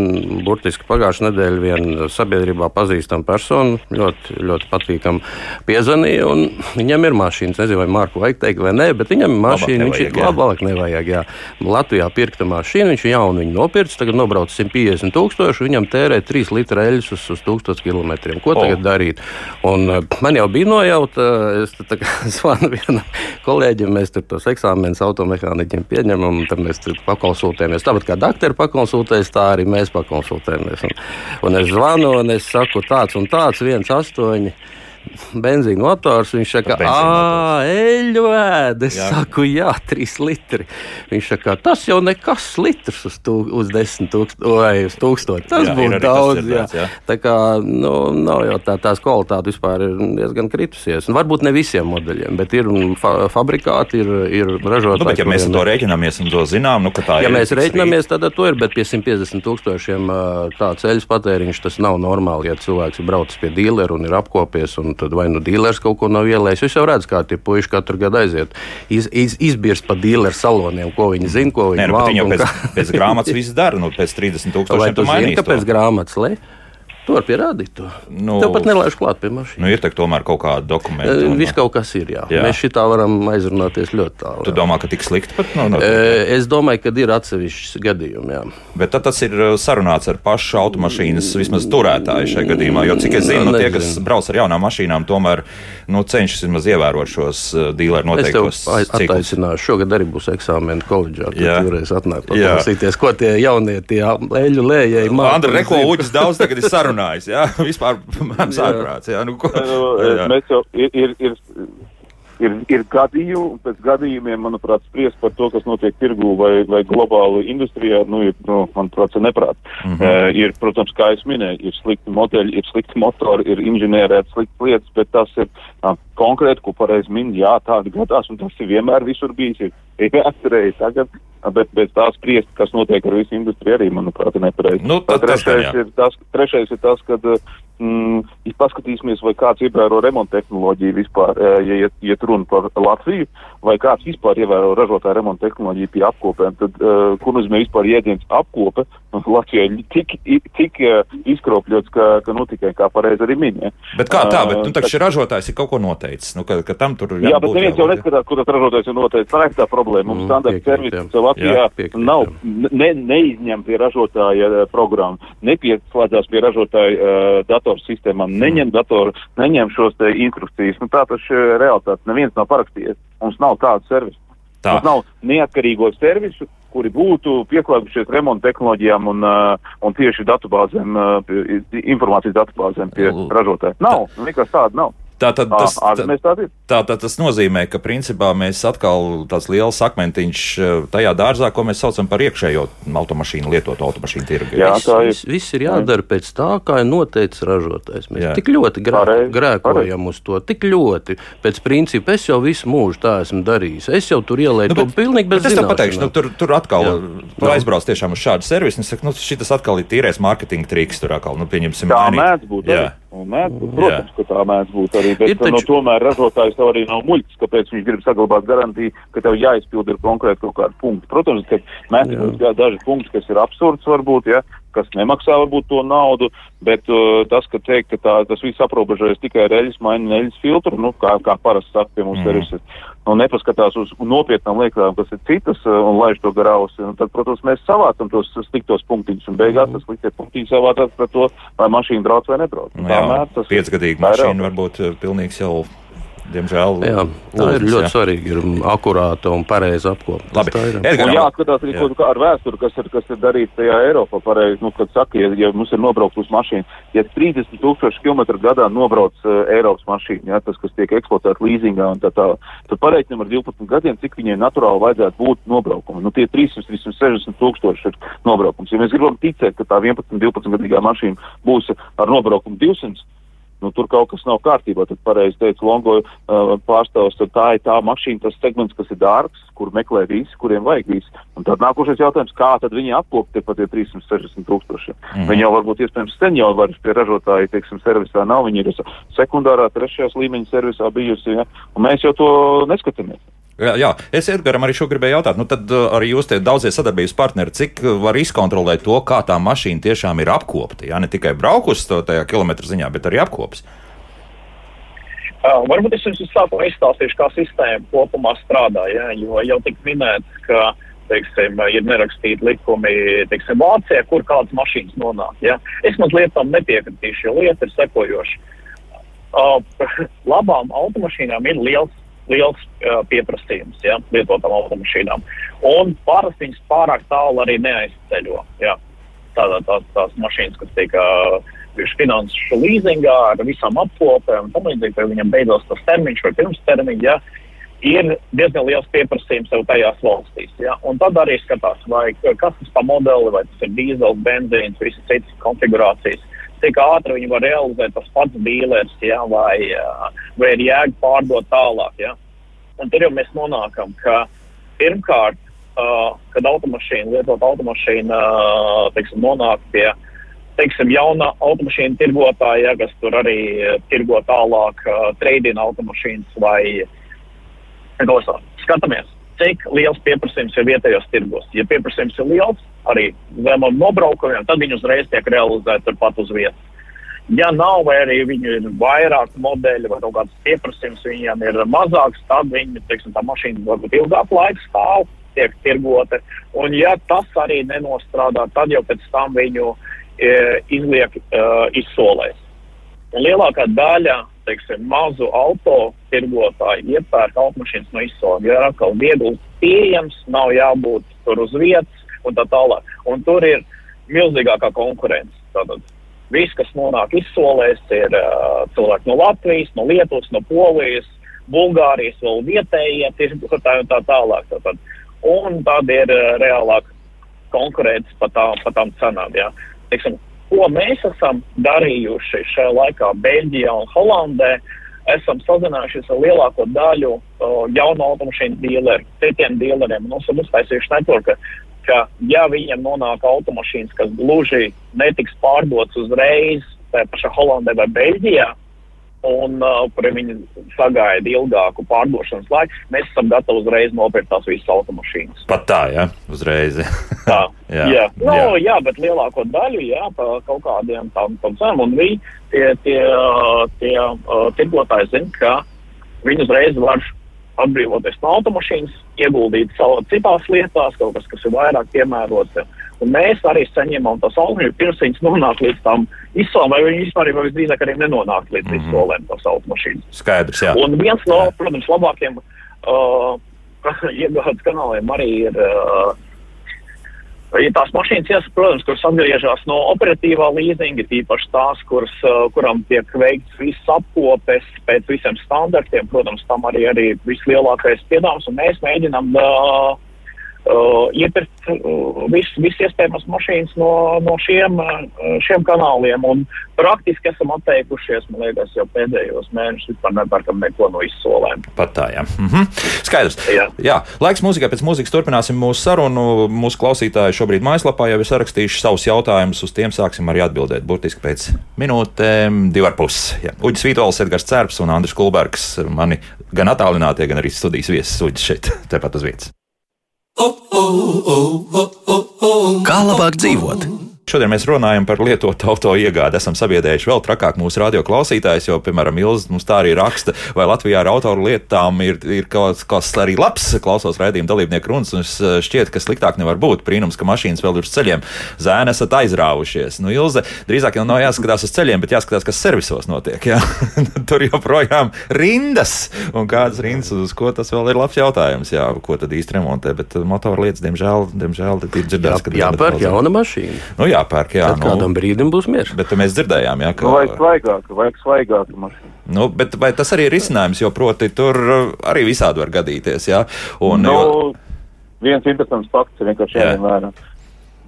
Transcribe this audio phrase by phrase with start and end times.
[0.46, 5.20] burtiski pagājušā nedēļa viena sabiedrībā pazīstama persona ļoti, ļoti patīkam
[5.66, 7.60] piezvanīja, un viņam ir mašīnas.
[7.60, 11.08] Nezinu, vai Marku vajag teikt vai nē, bet viņam ir mašīna, viņš ir labāk nevajag.
[11.08, 11.24] Jā.
[11.60, 16.84] Latvijā pirkta mašīna, viņš jaunu viņu nopircis tagad nobrauc 150 tūkstoši, viņam tērē 3 litru
[16.84, 18.14] eļļas uz, uz 1000 km.
[18.44, 18.62] Ko oh.
[18.62, 19.24] tagad darīt?
[19.66, 21.26] Un, uh, man jau bija nojauta,
[21.64, 21.74] es
[22.38, 23.02] zvanu vienam
[23.48, 27.86] kolēģim, mēs tur tos eksāmenus automehāniķiem pieņemam, un tad mēs tur pakonsultējamies.
[27.86, 30.86] Tāpat kā doktori pakonsultējas, tā arī mēs pakonsultējamies.
[30.86, 30.98] Un,
[31.50, 34.54] un es zvanu, un es saku tāds un tāds, viens astoņi
[35.34, 36.34] benzīna motors.
[36.36, 38.90] Viņš saka, ah, eļļu ēda.
[38.90, 39.10] Es jā.
[39.14, 40.68] saku, jā, trīs litri.
[41.12, 45.48] Viņš saka, tas jau nekas litrs uz, tū, uz desmit tūkstoši vai uz tūkstoši.
[45.52, 46.42] Tas jā, būtu daudz.
[46.42, 46.86] Tas jā.
[46.86, 46.88] Jā.
[47.08, 47.94] Tā kā nu,
[48.26, 51.10] nav jau tā, tās kvalitāte vispār ir diezgan kritusies.
[51.10, 52.70] Un varbūt ne visiem modeļiem, bet ir
[53.02, 55.04] fa fabrikāti, ir, ir ražotāji.
[55.04, 57.30] Nu, bet, ja mēs ar to rēķinamies un to zinām, nu, ka tā ja ir.
[57.30, 60.12] Ja mēs rēķinamies, tad to ir, bet pie 150 tūkstošiem
[60.60, 64.78] tā ceļu patēriņš tas nav normāli, ja cilvēks ir braucis pie dīlera un ir apkopies.
[64.82, 66.66] Un tad vai nu dīlers kaut ko nav ielējis.
[66.66, 68.56] Jūs jau redzat, kā tie puiši katru gadu aiziet,
[68.90, 72.12] iz, iz, izbirst pa dīleru saloniem, ko viņi zina, ko viņi nu, valda.
[72.12, 72.46] Viņi jau pēc,
[72.78, 74.84] pēc grāmatas viss dara, nu pēc 30 tūkstošiem.
[74.84, 76.36] Vai tu zini, ka pēc grāmatas lē?
[77.06, 77.86] Tu vari pierādīt to.
[78.10, 79.62] Nu, Tev pat nelaiž klāt pie mašīnas.
[79.62, 81.14] Nu, ir tomēr kaut kāda dokumenta.
[81.14, 81.38] Eh, un...
[81.38, 82.24] Viss kaut kas ir, jā.
[82.34, 82.42] jā.
[82.42, 84.46] Mēs šitā varam aizrunāties ļoti tālu.
[84.48, 84.58] Tu jā.
[84.58, 85.70] domā, ka tik slikti pat nav?
[85.70, 88.42] No, no, e, es domāju, ka ir atsevišķi gadījumi, jā.
[88.82, 92.88] Bet tas ir eh, sarunāts ar pašu automašīnas vismaz turētāju šajā gadījumā.
[92.90, 95.46] Jo cik es zinu, no, tie, kas brauc ar jaunām mašīnām, tomēr
[95.94, 97.44] nu, cenšas vismaz ievērot šos
[97.78, 99.62] dīleru tev attaicināšu.
[99.66, 101.30] Šogad arī būs eksāmeni koledžā.
[101.36, 105.38] Tad varēs atnākt paklausīties, ko tie jaunie, tie eļu lējēji māca.
[105.38, 107.30] Andra, reko uģis daudz tagad ir sarunājis.
[107.70, 109.12] vispār mans ārprāts.
[109.12, 109.84] Jā, nu, ko, nu,
[110.20, 110.30] jā.
[110.32, 111.36] Mēs jau ir, ir, ir,
[112.40, 117.46] ir, ir gadījumi, pēc gadījumiem, manuprāt, spriest par to, kas notiek tirgū vai, vai globāli
[117.54, 119.58] industrijā, nu, ir, nu, manuprāt, neprāt.
[119.84, 120.04] Mm -hmm.
[120.04, 124.70] uh, ir, protams, kā es minēju, ir slikti modeļi, ir slikti motori, ir inženierēti slikti
[124.70, 125.48] lietas, bet tas ir
[125.84, 129.60] uh, konkrēti, ko pareizi min, jā, tādi gadās, un tas ir vienmēr visur bijis.
[129.60, 129.72] Ir
[130.20, 131.20] jāatcerējas tagad,
[131.54, 134.88] bet bez tā spriest, kas notiek ar visu industriju, arī, manuprāt, ir nepareizi.
[134.88, 137.26] Nu, trešais, ir tas, trešais ir tas, kad
[137.80, 138.24] mm,
[138.60, 143.28] paskatīsimies, vai kāds ievēro remonta tehnoloģiju vispār, ja iet, iet runa par Latviju,
[143.66, 148.26] vai kāds vispār ievēro ražotāju remonta tehnoloģiju pie apkopēm, tad uh, kur nozīmē vispār jēdziens
[148.30, 148.86] apkope,
[149.36, 150.18] Latvijā tik,
[150.58, 150.82] tik
[151.36, 153.62] izkropļots, ka, ka nu tikai kā pareizi arī min.
[153.64, 153.72] Ja.
[154.00, 156.98] Bet kā tā, bet nu, tā, ražotājs ir kaut ko noteicis, nu, ka, ka tam
[157.00, 159.32] tur jā, bet neviens jau neskatās, kur tas ražotājs ir noteicis.
[159.32, 159.85] Tā ir tā problēma.
[159.86, 166.96] Mums mm, standarta servis Latvijā jā, nav, ne, neizņem pie ražotāja programmu, nepieslēdzās pie ražotāja
[166.96, 170.80] uh, datorsistēmām, neņem datoru, neņem šos te instrukcijas.
[170.82, 172.04] Nu, tā tas ir realitāte.
[172.10, 173.00] Neviens nav parakstījies.
[173.24, 174.20] Mums nav tādu servisu.
[174.66, 174.76] Tā.
[174.76, 181.34] Mums nav neatkarīgo servisu, kuri būtu pieslēgušies remonta tehnoloģijām un, uh, un tieši datubāzēm, uh,
[181.86, 183.78] informācijas datubāzēm pie ražotāja.
[183.84, 184.96] Nav, nekas tāda nav.
[185.16, 186.34] Tātad tas, tā,
[186.68, 190.42] tā, tā, tas nozīmē, ka principā mēs atkal tāds liels akmentiņš
[190.92, 192.66] tajā dārzā, ko mēs saucam par iekšējo
[193.00, 194.60] automašīnu, lietotu automašīnu tirgu.
[194.60, 195.14] Jā, tā ir.
[195.14, 198.10] Viss, viss ir jādara pēc tā, kā ir noteicis ražotājs.
[198.12, 198.34] Mēs Jā.
[198.36, 200.12] tik ļoti grē, Pareiz, grēkojam pareiz.
[200.12, 203.88] uz to, tik ļoti pēc principa es jau visu mūžu tā esmu darījis.
[203.96, 205.56] Es jau tur ielēju nu, to pilnīgi bez zināšanām.
[205.56, 206.92] Es tev pateikšu, nu, tur, tur atkal
[207.40, 211.00] tu aizbrauc tiešām uz šādu servisu, un saka, nu, šis atkal ir tīrais mārketinga triks,
[211.00, 211.96] tur atkal, nu, pieņemsim.
[211.96, 212.68] Tā mēdz būt.
[212.68, 212.84] Jā.
[212.84, 213.05] Arī.
[213.16, 214.16] Mēdz, protams, Jā.
[214.18, 215.54] ka tā mēdz būt arī, bet taču...
[215.54, 219.92] no, tomēr ražotājs tev arī nav muļķis, kāpēc viņš grib saglabāt garantiju, ka tev jāizpild
[219.94, 221.10] ir konkrēti kaut kādi punkti.
[221.14, 221.62] Protams, ka
[221.96, 224.44] mēdz būt daži punkti, kas ir absurds varbūt, ja,
[224.76, 226.30] kas nemaksā varbūt to naudu,
[226.66, 230.18] bet uh, tas, ka teikt, ka tā, tas viss aprobežojas tikai ar eļas maiņu un
[230.20, 232.44] eļas filtru, nu, kā, kā parasti saka pie mums, mm.
[232.60, 237.12] ir, nu, nepaskatās uz nopietnām lietām, kas ir citas, uh, un laiž to un tad,
[237.14, 239.78] protams, mēs savācam tos sliktos punktiņus, un beigās mm.
[239.78, 242.74] tas sliktie punktiņi savācās par to, vai mašīna brauc vai nebrauc.
[242.76, 245.66] Nu, jā, piecgadīga mašīna varbūt uh, pilnīgs jau
[246.34, 246.80] diemžēl.
[246.86, 247.92] Jā, tā lūdzu, ir ļoti jā.
[247.94, 250.32] svarīgi, ir akurāta un pareiza apkopta.
[250.38, 251.88] Labi, Edgar, jā, skatās arī jā.
[252.08, 254.22] ar vēsturi, kas ir, kas ir darīts tajā Eiropā.
[254.26, 258.68] Pareizi, nu, kad saka, ja, ja mums ir nobrauktus mašīna, ja 30 tūkstoši kilometru gadā
[258.72, 263.26] nobrauc uh, Eiropas mašīna, ja, tas, kas tiek eksploatēta līzingā un tā tālāk, tad pareiķinam
[263.26, 266.04] ar 12 gadiem, cik viņai naturāli vajadzētu būt nobraukumi.
[266.06, 268.74] Nu, tie 300-360 tūkstoši ir nobraukums.
[268.74, 273.06] Ja mēs gribam ticēt, ka tā 11-12 gadīgā mašīna būs ar nobraukumu 200,
[273.62, 274.86] nu, tur kaut kas nav kārtībā.
[274.90, 279.00] Tad pareizi teica Longo uh, pārstāvs, tad tā ir tā mašīna, tas segments, kas ir
[279.02, 281.24] dārgs, kur meklē visi, kuriem vajag visi.
[281.40, 284.92] Un tad nākošais jautājums, kā tad viņi apkop tie pat 360 tūkstoši.
[284.94, 285.30] Mm -hmm.
[285.32, 288.74] Viņi jau varbūt iespējams sen jau var pie ražotāji, teiksim, servisā nav, viņi ir
[289.18, 291.46] sekundārā, trešajās līmeņa servisā bijusi, ja?
[291.76, 292.30] un mēs jau to
[292.68, 293.22] neskatāmies.
[293.56, 295.38] Jā, jā, es Edgars arī šo gribēju jautāt.
[295.40, 299.22] Nu, tad uh, arī jūs tie daudzie sadarbības partneri, cik uh, var izkontrolēt to, kā
[299.24, 300.84] tā mašīna tiešām ir apkopta?
[300.90, 303.64] Jā, ne tikai braukus tajā kilometru ziņā, bet arī apkopas.
[305.40, 308.90] Uh, varbūt es jums sākumā izstāstīšu, kā sistēma kopumā strādā.
[308.92, 310.74] Jā, jo jau tik minēts, ka
[311.08, 312.92] teiksim, ir nerakstīti likumi
[313.32, 315.36] teiksim, Vācijā, kur kādas mašīnas nonāk.
[315.46, 315.62] Ja?
[315.88, 318.42] Es mazliet tam nepiekritīšu, jo lieta ir sekojoša.
[319.36, 319.62] Uh,
[320.34, 325.24] labām automašīnām ir liels liels uh, pieprasījums ja, lietotām automašīnām.
[325.66, 328.42] Un parasti viņas pārāk tālu arī neaizceļo.
[328.64, 328.78] Ja.
[329.36, 331.40] Tādā, tās, tās mašīnas, kas tiek uh,
[332.00, 336.62] finanšu līzingā ar visām apkopēm un tam līdzīgi, vai viņam beidzās tas termiņš vai pirms
[336.70, 337.18] termiņa, ja,
[337.86, 340.54] ir diezgan liels pieprasījums jau tajās valstīs.
[340.64, 340.78] Ja.
[340.88, 345.04] Un tad arī skatās, vai kas tas pa modeli, vai tas ir dīzels, benzīns, visas
[345.12, 346.24] citas konfigurācijas
[346.66, 349.58] cik ātri viņi var realizēt tas pats dīlers, ja, vai,
[350.40, 351.94] vai ir jēga pārdot tālāk.
[352.02, 352.16] Ja.
[352.82, 354.26] Un tur jau mēs nonākam, ka
[354.80, 355.40] pirmkārt,
[355.80, 359.88] uh, kad automašīna, lietot automašīna, uh, teiksim, nonāk pie
[360.60, 363.40] teiksim, jauna automašīna tirgotāja, kas tur arī
[363.92, 366.62] tirgo tālāk uh, trade-in automašīnas vai
[368.08, 368.40] gosā.
[368.64, 369.08] Skatāmies,
[369.40, 371.48] cik liels pieprasījums ir vietējos tirgos.
[371.56, 373.10] Ja pieprasījums ir liels, arī
[373.46, 376.72] zemam nobraukumiem, tad viņi uzreiz tiek realizēti turpat uz vietas.
[377.34, 382.22] Ja nav, vai arī viņu ir vairāk modeļu, vai kaut kāds pieprasījums viņiem ir mazāks,
[382.30, 386.22] tad viņi, teiksim, tā mašīna varbūt ilgāku laiku stāv, tiek tirgota.
[386.54, 390.32] Un ja tas arī nenostrādā, tad jau pēc tam viņu e,
[390.78, 391.42] izliek e,
[391.82, 392.38] izsolēs.
[393.16, 398.46] Un lielākā daļa, teiksim, mazu auto tirgotāju iepērk automašīnas no izsoles.
[398.46, 401.95] Ja ir atkal viegli pieejams, nav jābūt tur uz vietas
[402.26, 402.96] un tā tālāk.
[403.10, 403.66] Un tur ir
[404.12, 405.34] milzīgākā konkurence.
[405.56, 405.84] Tātad
[406.34, 411.06] Viss, kas nonāk izsolēs, ir uh, cilvēki no Latvijas, no Lietuvas, no Polijas,
[411.54, 414.48] Bulgārijas, vēl vietējie tirgotāji un tā tālāk.
[414.50, 414.80] Tātad.
[415.26, 416.90] Un tad ir uh, reālāk
[417.54, 419.38] konkurēts par tām, pa tām cenām.
[419.38, 419.52] Ja.
[419.92, 420.18] Teiksim,
[420.50, 424.56] ko mēs esam darījuši šajā laikā Beļģijā un Holandē?
[425.14, 430.10] Esam sazinājušies ar lielāko daļu uh, jaunu automašīnu dīleru, citiem dīleriem.
[430.10, 431.38] Mums ir uztaisījuši networku
[431.88, 438.52] ka, ja viņam nonāk automašīnas, kas gluži netiks pārdotas uzreiz, tā pašā Holandē vai Beļģijā,
[439.26, 440.36] un uh, viņi
[440.76, 445.46] sagaida ilgāku pārdošanas laiku, mēs esam gatavi uzreiz nopirkt tās visas automašīnas.
[445.50, 446.78] Pat tā, jā, uzreiz.
[447.26, 447.42] tā,
[447.78, 448.06] jā, jā.
[448.22, 448.62] Nu, jā.
[448.68, 452.20] jā, bet lielāko daļu, jā, pa kaut kādiem tam, tam cenām, un viņi,
[452.54, 455.56] tie, tie, uh, tie uh, tirgotāji zina, ka
[456.28, 457.02] viņi uzreiz var
[457.62, 462.66] atbrīvoties no automašīnas, ieguldīt savā citās lietās, kaut kas, kas ir vairāk piemērots.
[463.04, 467.32] Un mēs arī saņemam tos automašīnas, pirms viņas nonāk līdz tam izsolēm, vai viņi vispār
[467.40, 468.88] visdrīzāk arī nenonāk līdz mm -hmm.
[468.88, 470.06] izsolēm tos automašīnas.
[470.22, 470.76] Skaidrs, jā.
[470.80, 473.36] Un viens no, protams, labākiem uh,
[474.24, 475.60] iegādes kanāliem arī ir.
[475.60, 476.16] Uh,
[477.54, 483.08] Ja tās mašīnas, protams, kuras atgriežas no operatīvā līzinga, tīpaši tās, kuras, uh, kurām tiek
[483.16, 489.32] veikts viss apkopes pēc visiem standartiem, protams, tam arī ir vislielākais piedāvājums, un mēs mēģinām
[489.40, 489.94] uh,
[490.70, 493.90] uh, iepirkt uh, visas vis iespējamas mašīnas no,
[494.26, 496.26] no šiem, uh, šiem kanāliem.
[496.28, 496.44] Un
[496.80, 501.66] praktiski esam atteikušies, man liekas, jau pēdējos mēnešus vispār nepērkam neko no izsolēm.
[501.78, 502.26] Pat tā, jā.
[502.40, 502.70] Mhm.
[503.08, 503.40] Skaidrs.
[503.54, 503.68] Jā.
[503.82, 504.00] jā.
[504.24, 504.72] Laiks mūzikai.
[504.74, 506.48] Pēc mūzikas turpināsim mūsu sarunu.
[506.52, 509.64] Mūsu klausītāji šobrīd mājaslapā jau ir sarakstījuši savus jautājumus.
[509.66, 510.88] Uz tiem sāksim arī atbildēt.
[510.88, 511.50] Burtiski pēc
[511.82, 513.40] minūtēm, divi ar pusi.
[513.66, 515.76] Uģis Vītols, Edgars Cērps un Andris Kulbergs.
[515.90, 516.20] Mani
[516.56, 519.56] gan attālinātie, gan arī studijas viesis Uģis šeit, tepat uz vietas.
[522.86, 524.05] Kā labāk dzīvot?
[524.26, 526.40] Šodien mēs runājam par lietotu auto iegādi.
[526.40, 530.66] Esam sabiedrējuši vēl trakāk mūsu radio klausītājus, jo, piemēram, Ilza mums tā arī raksta, vai
[530.66, 533.68] Latvijā ar autolietām ir, ir kaut kas arī labs.
[533.86, 535.22] Klausos raidījuma dalībnieku runas, un
[535.62, 536.82] šķiet, ka sliktāk nevar būt.
[536.88, 538.24] Brīnums, ka mašīnas vēl ir uz ceļiem.
[538.66, 540.00] Zēni esat aizrāvušies.
[540.02, 543.46] Nu, Ilze, drīzāk jau nav jāskatās uz ceļiem, bet jāskatās, kas servisos notiek.
[543.46, 543.62] Jā?
[544.32, 546.10] Tur joprojām rindas.
[546.34, 548.74] Un kādas rindas, uz ko tas vēl ir labs jautājums.
[548.74, 549.94] Jā, ko tad īsti remontē?
[550.02, 553.80] Bet motorlietas, diemžēl, diemžēl ir dzirdēts, ka jāpērk jauna mašīna.
[554.02, 554.72] Nu, jāpērk, jā.
[554.74, 555.94] Tad kādam nu, brīdim būs miers.
[555.98, 557.06] Bet mēs dzirdējām, jā, ka.
[557.08, 559.14] Nu, vajag svaigāku, vajag svaigāku mašīnu.
[559.38, 563.30] Nu, bet vai tas arī ir risinājums, jo proti tur uh, arī visādi var gadīties,
[563.32, 563.46] jā?
[563.84, 564.52] Un, nu, jo...
[565.26, 567.14] Viens interesants fakts ir vienkārši jāņem vērā.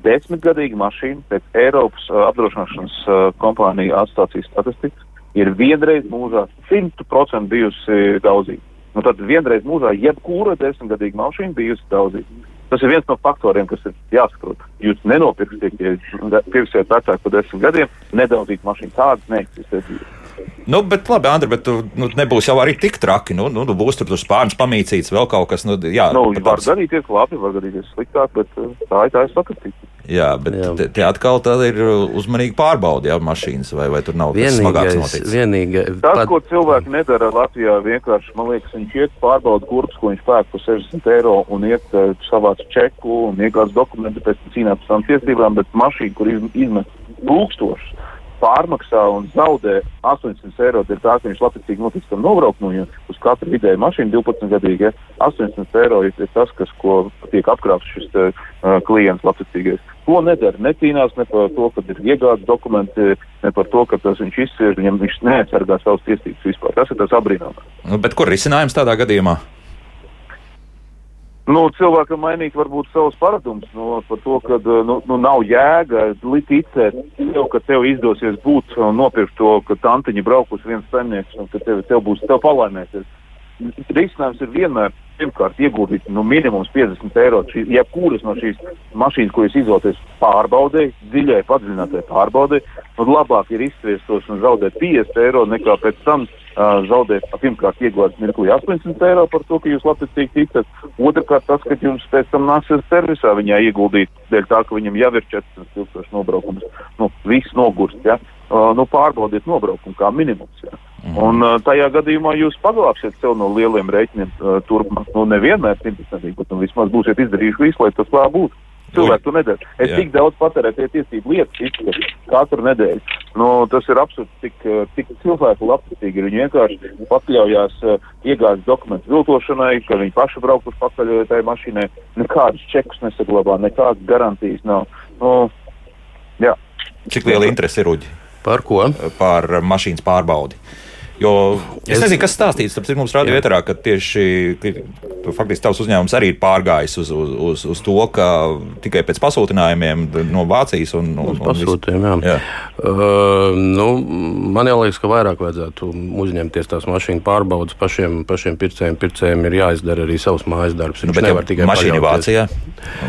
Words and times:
Desmitgadīga 0.05 0.77
mašīna 0.79 1.25
pēc 1.31 1.59
Eiropas 1.65 2.07
uh, 2.09 2.23
apdrošināšanas 2.29 2.97
uh, 3.05 3.27
kompāniju 3.41 3.97
atstācijas 3.99 4.47
statistikas 4.51 5.05
ir 5.37 5.51
vienreiz 5.57 6.07
mūžā 6.09 6.47
100% 6.71 7.51
bijusi 7.51 8.17
daudzīga. 8.23 8.63
Nu, 8.95 9.03
tad 9.05 9.19
vienreiz 9.29 9.65
mūžā 9.67 9.91
jebkura 9.93 10.55
desmitgadīga 10.57 11.19
mašīna 11.19 11.53
bijusi 11.57 11.85
daudzīga. 11.91 12.45
Tas 12.69 12.83
ir 12.83 12.91
viens 12.91 13.05
no 13.07 13.15
faktoriem, 13.23 13.67
kas 13.69 13.85
ir 13.87 13.95
jāsaprot. 14.11 14.63
Jūs 14.83 14.99
nenopirksiet, 15.07 15.79
ja 15.79 16.41
pirksiet 16.51 16.89
vecāku 16.91 17.23
par 17.23 17.35
desmit 17.37 17.63
gadiem, 17.63 17.93
nedaudzīt 18.11 18.65
mašīnu. 18.67 18.95
Tādas 18.97 19.31
neeksistē. 19.31 19.83
Nu, 20.67 20.81
bet 20.83 21.09
labi, 21.09 21.29
Andri, 21.31 21.49
bet 21.51 21.63
tu 21.63 21.77
nu, 21.95 22.09
nebūs 22.19 22.49
jau 22.49 22.57
arī 22.59 22.75
tik 22.79 22.99
traki. 23.03 23.35
Nu, 23.37 23.47
nu, 23.53 23.63
būs 23.77 24.01
tur 24.01 24.19
spārns 24.19 24.57
pamīcīts, 24.59 25.13
vēl 25.15 25.29
kaut 25.31 25.47
kas. 25.51 25.63
Nu, 25.67 25.77
jā, 25.79 26.09
nu, 26.15 26.29
var 26.35 26.59
tāds... 26.59 26.71
gadīties 26.73 27.11
labi, 27.11 27.39
var 27.39 27.55
gadīties 27.55 27.93
sliktāk, 27.93 28.33
bet 28.35 28.59
uh, 28.59 28.73
tā 28.89 29.05
ir 29.07 29.13
tā 29.15 29.27
sakritība. 29.31 29.87
Jā, 30.07 30.29
bet 30.39 30.55
jā. 30.55 30.69
Te, 30.79 30.85
te 30.95 31.03
atkal 31.03 31.41
ir 31.67 31.79
uzmanīgi 32.15 32.55
pārbaudi, 32.55 33.11
jā, 33.11 33.17
mašīnas, 33.19 33.73
vai, 33.75 33.89
vai 33.91 33.99
tur 34.07 34.15
nav 34.15 34.31
vienīgais, 34.37 34.61
smagāks 34.61 34.95
noticis. 34.95 35.33
Vienīgais, 35.33 35.89
Tas, 35.99 36.21
pat... 36.21 36.29
ko 36.31 36.39
cilvēki 36.47 36.93
nedara 36.93 37.27
Latvijā, 37.35 37.75
vienkārši, 37.83 38.31
man 38.39 38.53
liekas, 38.53 38.75
viņš 38.75 38.95
iet 39.01 39.17
pārbauda 39.23 39.67
kurpes, 39.67 39.99
ko 39.99 40.13
viņš 40.13 40.23
pērk 40.27 40.51
par 40.53 40.63
60 40.63 41.11
eiro 41.11 41.35
un 41.51 41.67
iet 41.67 41.95
uh, 41.95 42.13
savāc 42.29 42.63
čeku 42.71 43.25
un 43.33 43.43
iegāds 43.43 43.75
dokumentu, 43.75 44.23
pēc 44.23 44.39
cīnās 44.55 44.79
par 44.79 44.93
savām 44.93 45.07
tiesībām, 45.11 45.59
bet 45.59 45.75
mašīna, 45.83 46.15
kur 46.15 46.31
izmet 46.31 46.95
tūkstošus, 47.27 48.06
pārmaksā 48.41 49.03
un 49.13 49.27
zaudē 49.35 49.81
800 50.05 50.67
eiro, 50.67 50.83
ir 50.89 51.01
tā, 51.03 51.17
viņš 51.23 51.41
labprātīgi 51.43 51.83
notiks 51.83 52.09
tam 52.11 52.23
nobraukt 52.25 52.61
no 52.61 52.71
viņiem 52.71 52.87
uz 53.11 53.19
katru 53.23 53.51
vidēju 53.53 53.81
mašīnu 53.81 54.13
12 54.13 54.51
gadīgi. 54.53 54.89
Ja? 54.89 54.93
800 55.27 55.83
eiro 55.83 56.03
ir, 56.07 56.13
ir 56.21 56.31
tas, 56.35 56.51
kas, 56.59 56.71
ko 56.81 57.09
tiek 57.31 57.47
apkrāpts 57.49 57.93
šis 57.95 58.07
uh, 58.15 58.45
klients 58.87 59.25
labprātīgais. 59.27 59.83
To 60.07 60.21
nedara, 60.23 60.55
necīnās 60.63 61.17
ne 61.19 61.25
par 61.27 61.51
to, 61.55 61.69
ka 61.75 61.83
ir 61.83 61.99
iegādes 62.13 62.47
dokumenti, 62.47 63.17
ne 63.43 63.51
par 63.51 63.67
to, 63.73 63.83
ka 63.89 63.99
tas 63.99 64.21
viņš 64.23 64.39
izsver, 64.45 64.77
viņam 64.79 65.01
viņš 65.03 65.19
neaizsargā 65.27 65.81
savas 65.83 66.05
tiesības 66.07 66.47
vispār. 66.47 66.75
Tas 66.77 66.93
ir 66.93 67.01
tas 67.01 67.15
apbrīnāmais. 67.19 67.77
Nu, 67.89 67.99
bet 67.99 68.15
kur 68.15 68.31
risinājums 68.31 68.77
tādā 68.77 68.95
gadījumā? 69.01 69.35
Nu, 71.47 71.61
cilvēkam 71.77 72.19
mainīt 72.25 72.55
varbūt 72.59 72.89
savus 72.91 73.15
paradumus 73.21 73.69
nu, 73.71 74.01
par 74.09 74.19
to, 74.25 74.39
ka 74.43 74.57
nu, 74.65 74.97
nu, 75.07 75.17
nav 75.23 75.45
jēga 75.47 76.09
ticēt 76.19 76.97
tev, 77.15 77.45
ka 77.53 77.61
tev 77.63 77.85
izdosies 77.87 78.35
būt 78.43 78.75
un 78.75 78.97
nopirkt 78.99 79.37
to, 79.39 79.53
ka 79.67 79.77
tantiņa 79.79 80.25
braukus 80.27 80.65
viens 80.67 80.83
saimnieks 80.91 81.37
un 81.39 81.47
ka 81.53 81.61
tev, 81.63 81.85
tev 81.87 82.03
būs, 82.03 82.19
tev 82.27 82.41
palaimēsies. 82.43 83.07
Risinājums 83.95 84.41
ir 84.43 84.51
vienmēr, 84.53 84.91
pirmkārt, 85.17 85.55
ieguldīt 85.63 86.09
nu, 86.11 86.21
minimums 86.27 86.67
50 86.75 87.15
eiro. 87.23 87.39
Šī, 87.53 87.63
jebkuras 87.77 88.27
no 88.27 88.35
šīs 88.37 88.59
mašīnas, 88.99 89.31
ko 89.33 89.47
jūs 89.47 89.55
izvēlaties, 89.63 90.03
pārbaudē, 90.19 90.83
dziļai 91.13 91.39
padziļinātai 91.47 92.03
pārbaudē, 92.11 92.59
un 92.99 93.13
labāk 93.15 93.55
ir 93.55 93.63
izsviestos 93.69 94.27
un 94.27 94.43
zaudēt 94.43 94.75
50 94.83 95.23
eiro 95.23 95.47
nekā 95.47 95.79
pēc 95.79 96.03
tam 96.03 96.27
zaudēt, 96.57 97.25
pirmkārt, 97.41 97.81
iegūt 97.81 98.17
mirklī 98.21 98.49
80 98.53 99.03
eiro 99.05 99.27
par 99.29 99.43
to, 99.49 99.59
ka 99.61 99.69
jūs 99.69 99.85
labticīgi 99.85 100.33
ticat. 100.33 100.79
Otrakārt, 100.97 101.45
tas, 101.49 101.61
ka 101.61 101.77
jums 101.81 102.05
pēc 102.11 102.31
tam 102.31 102.47
nāksies 102.49 102.81
servisā 102.89 103.35
viņā 103.37 103.59
ieguldīt, 103.67 104.09
dēļ 104.33 104.49
tā, 104.49 104.63
ka 104.65 104.77
viņam 104.77 104.97
jau 104.97 105.11
ir 105.19 105.27
400 105.35 105.67
tūkstoši 105.75 106.13
nobraukums. 106.15 106.65
Nu, 106.97 107.11
viss 107.29 107.53
nogurst, 107.57 108.01
ja? 108.07 108.17
Uh, 108.47 108.71
nu, 108.77 108.85
pārbaudiet 108.87 109.45
nobraukumu 109.49 109.97
kā 109.99 110.09
minimums. 110.15 110.61
Ja? 110.63 110.77
Mm. 111.03 111.17
Un 111.19 111.43
uh, 111.43 111.57
tajā 111.61 111.89
gadījumā 111.93 112.33
jūs 112.39 112.55
paglābsiet 112.63 113.17
sev 113.21 113.35
no 113.37 113.49
lieliem 113.53 113.91
rēķiniem 113.91 114.31
uh, 114.39 114.61
turpmāk. 114.69 115.11
Nu, 115.13 115.27
nevienmēr 115.29 115.77
simtprocentīgi, 115.83 116.37
bet 116.39 116.53
nu, 116.53 116.61
vismaz 116.63 116.93
būsiet 116.93 117.19
izdarījuši 117.25 117.67
visu, 117.67 117.83
lai 117.83 117.91
tas 117.97 118.09
tā 118.13 118.23
būtu. 118.33 118.55
Cilvēki 118.97 119.25
to 119.25 119.33
nedara. 119.35 119.69
Es 119.77 119.91
Jā. 119.91 119.99
tik 120.01 120.11
daudz 120.15 120.37
patērēju 120.41 120.77
tie 120.77 120.87
tiesību 120.95 121.33
lietas 121.33 121.61
izskatu 121.69 122.11
katru 122.31 122.65
nedēļu. 122.67 123.01
Nu, 123.37 123.47
tas 123.71 123.85
ir 123.91 124.01
absurds, 124.01 124.31
cik, 124.41 124.65
cik 124.97 125.11
cilvēku 125.23 125.69
labprātīgi 125.69 126.21
ir. 126.21 126.27
Viņi 126.27 126.41
vienkārši 126.45 127.07
pakļaujās 127.11 127.77
uh, 127.85 128.07
iegādes 128.25 128.65
dokumentu 128.65 129.13
viltošanai, 129.13 129.75
ka 129.85 129.99
viņi 130.01 130.15
paši 130.15 130.41
brauc 130.43 130.65
uz 130.67 130.77
pakaļ 130.81 131.13
tajā 131.29 131.45
mašīnai. 131.47 131.87
Nekādas 132.17 132.65
čekus 132.73 133.03
nesaglabā, 133.05 133.59
nekādas 133.61 134.01
garantijas 134.09 134.65
nav. 134.67 134.87
Nu, 135.21 135.35
jā. 136.41 136.57
Cik 137.13 137.29
liela 137.29 137.47
interese 137.49 137.83
ir 137.83 137.93
uģi? 137.93 138.11
Par 138.47 138.63
ko? 138.65 138.83
Par 139.19 139.49
mašīnas 139.61 140.03
pārbaudi. 140.05 140.57
Jo 141.21 141.33
es 141.87 141.97
nezinu, 141.97 142.19
kas 142.21 142.35
stāstīts. 142.37 142.75
Tāpēc 142.77 142.99
mums 142.99 143.15
rāda 143.15 143.33
vietā, 143.33 143.61
ka 143.65 143.73
tieši 143.73 144.25
faktiski 145.35 145.63
tavs 145.65 145.81
uzņēmums 145.83 146.13
arī 146.17 146.31
ir 146.33 146.37
pārgājis 146.41 146.97
uz, 147.01 147.11
uz, 147.11 147.31
uz, 147.49 147.63
uz 147.73 147.81
to, 147.83 147.97
ka 148.13 148.27
tikai 148.83 149.03
pēc 149.07 149.19
pasūtījumiem 149.23 150.05
no 150.31 150.45
Vācijas 150.47 150.93
un, 150.99 151.13
un, 151.17 151.33
un 151.33 151.41
pasūtījumiem. 151.41 152.23
Jā. 152.23 152.37
Jā. 152.37 152.39
Uh, 152.77 153.57
nu, 153.57 153.87
man 154.53 154.69
liekas, 154.69 154.99
ka 155.01 155.09
vairāk 155.11 155.41
vajadzētu 155.41 155.89
uzņemties 156.23 156.71
tās 156.71 156.87
mašīnu 156.89 157.23
pārbaudas 157.25 157.77
pašiem, 157.79 158.21
pašiem 158.29 158.59
pircējiem. 158.61 158.99
Pircējiem 159.01 159.45
ir 159.49 159.57
jāizdara 159.61 160.05
arī 160.05 160.19
savs 160.21 160.45
mājas 160.49 160.77
darbs. 160.77 161.03
Nu, 161.07 161.15
bet 161.17 161.27
nevar 161.27 161.47
tikai 161.47 161.67
mašīnu 161.69 162.01
Vācijā. 162.03 162.47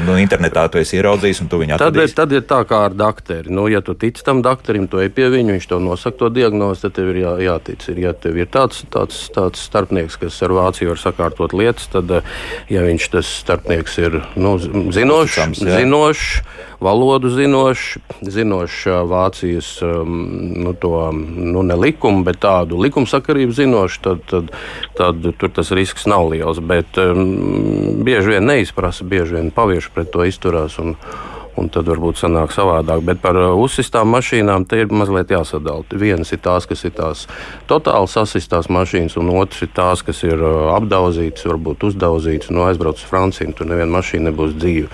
Nu, 0.06 0.16
internetā 0.18 0.64
tu 0.72 0.80
esi 0.80 0.96
ieraudzījis, 0.98 1.42
un 1.44 1.50
tu 1.52 1.60
viņu 1.60 1.76
atradīsi. 1.76 2.16
Tad, 2.16 2.30
tad 2.32 2.38
ir 2.38 2.46
tā 2.48 2.62
kā 2.68 2.80
ar 2.88 2.96
dakteri. 2.96 3.52
Nu, 3.52 3.66
ja 3.70 3.82
tu 3.84 3.94
tici 3.98 4.24
tam 4.26 4.40
dakterim, 4.44 4.88
tu 4.90 5.02
ej 5.02 5.12
pie 5.14 5.28
viņa, 5.32 5.58
viņš 5.58 5.68
tev 5.70 5.82
nosaka 5.84 6.22
to 6.24 6.30
diagnozi, 6.32 6.86
tad 6.86 6.96
tev 6.96 7.12
ir 7.12 7.20
jā, 7.22 7.34
jātic. 7.44 7.84
Ir 7.92 7.97
ir, 7.98 8.06
ja 8.06 8.14
tev 8.16 8.38
ir 8.38 8.48
tāds, 8.52 8.84
tāds, 8.94 9.26
tāds 9.34 9.62
starpnieks, 9.68 10.18
kas 10.22 10.38
ar 10.46 10.54
Vāciju 10.56 10.94
var 10.94 11.02
sakārtot 11.02 11.54
lietas, 11.56 11.88
tad, 11.92 12.10
eh, 12.10 12.32
ja 12.72 12.84
viņš 12.86 13.10
tas 13.12 13.28
starpnieks 13.42 13.98
ir 14.00 14.20
nu, 14.38 14.56
zinošs, 14.58 15.38
jā. 15.58 15.78
zinošs, 15.82 16.42
valodu 16.80 17.30
zinošs, 17.34 17.98
zinošs 18.22 18.84
ā, 18.92 18.98
Vācijas 19.08 19.70
um, 19.82 20.18
nu, 20.62 20.74
to, 20.78 20.92
nu, 21.12 21.64
ne 21.66 21.78
likumu, 21.78 22.22
bet 22.26 22.40
tādu 22.44 22.78
likumsakarību 22.84 23.56
zinošs, 23.56 23.98
tad, 24.04 24.22
tad, 24.30 24.52
tad 24.98 25.32
tur 25.40 25.54
tas 25.54 25.72
risks 25.74 26.06
nav 26.10 26.30
liels. 26.30 26.62
Bet 26.62 27.00
um, 27.02 27.98
bieži 28.06 28.36
vien 28.36 28.46
neizprasa, 28.46 29.06
bieži 29.08 29.38
vien 29.38 29.50
pavieši 29.54 29.92
pret 29.94 30.14
to 30.14 30.26
izturās. 30.28 30.78
Un, 30.82 30.94
Un 31.58 31.70
tad 31.74 31.88
varbūt 31.90 32.20
sanāk 32.20 32.52
savādāk. 32.54 33.02
Bet 33.08 33.22
par 33.22 33.38
uh, 33.38 33.50
uzsistām 33.58 34.12
mašīnām 34.14 34.66
te 34.68 34.82
ir 34.82 34.92
mazliet 34.94 35.32
jāsadala. 35.34 35.84
Vienas 35.98 36.30
ir 36.34 36.42
tās, 36.44 36.68
kas 36.70 36.84
ir 36.86 36.94
tās 36.96 37.24
totāli 37.70 38.10
sasistās 38.12 38.70
mašīnas, 38.72 39.18
un 39.18 39.32
otrs 39.34 39.64
ir 39.66 39.72
tās, 39.74 40.04
kas 40.06 40.22
ir 40.26 40.38
uh, 40.38 40.70
apdauzītas, 40.76 41.48
varbūt 41.50 41.88
uzdauzītas. 41.90 42.52
Nu, 42.54 42.64
aizbrauc 42.68 43.00
uz 43.00 43.08
Franciju, 43.08 43.56
tur 43.58 43.70
neviena 43.72 43.98
mašīna 43.98 44.30
nebūs 44.30 44.54
dzīva. 44.58 44.90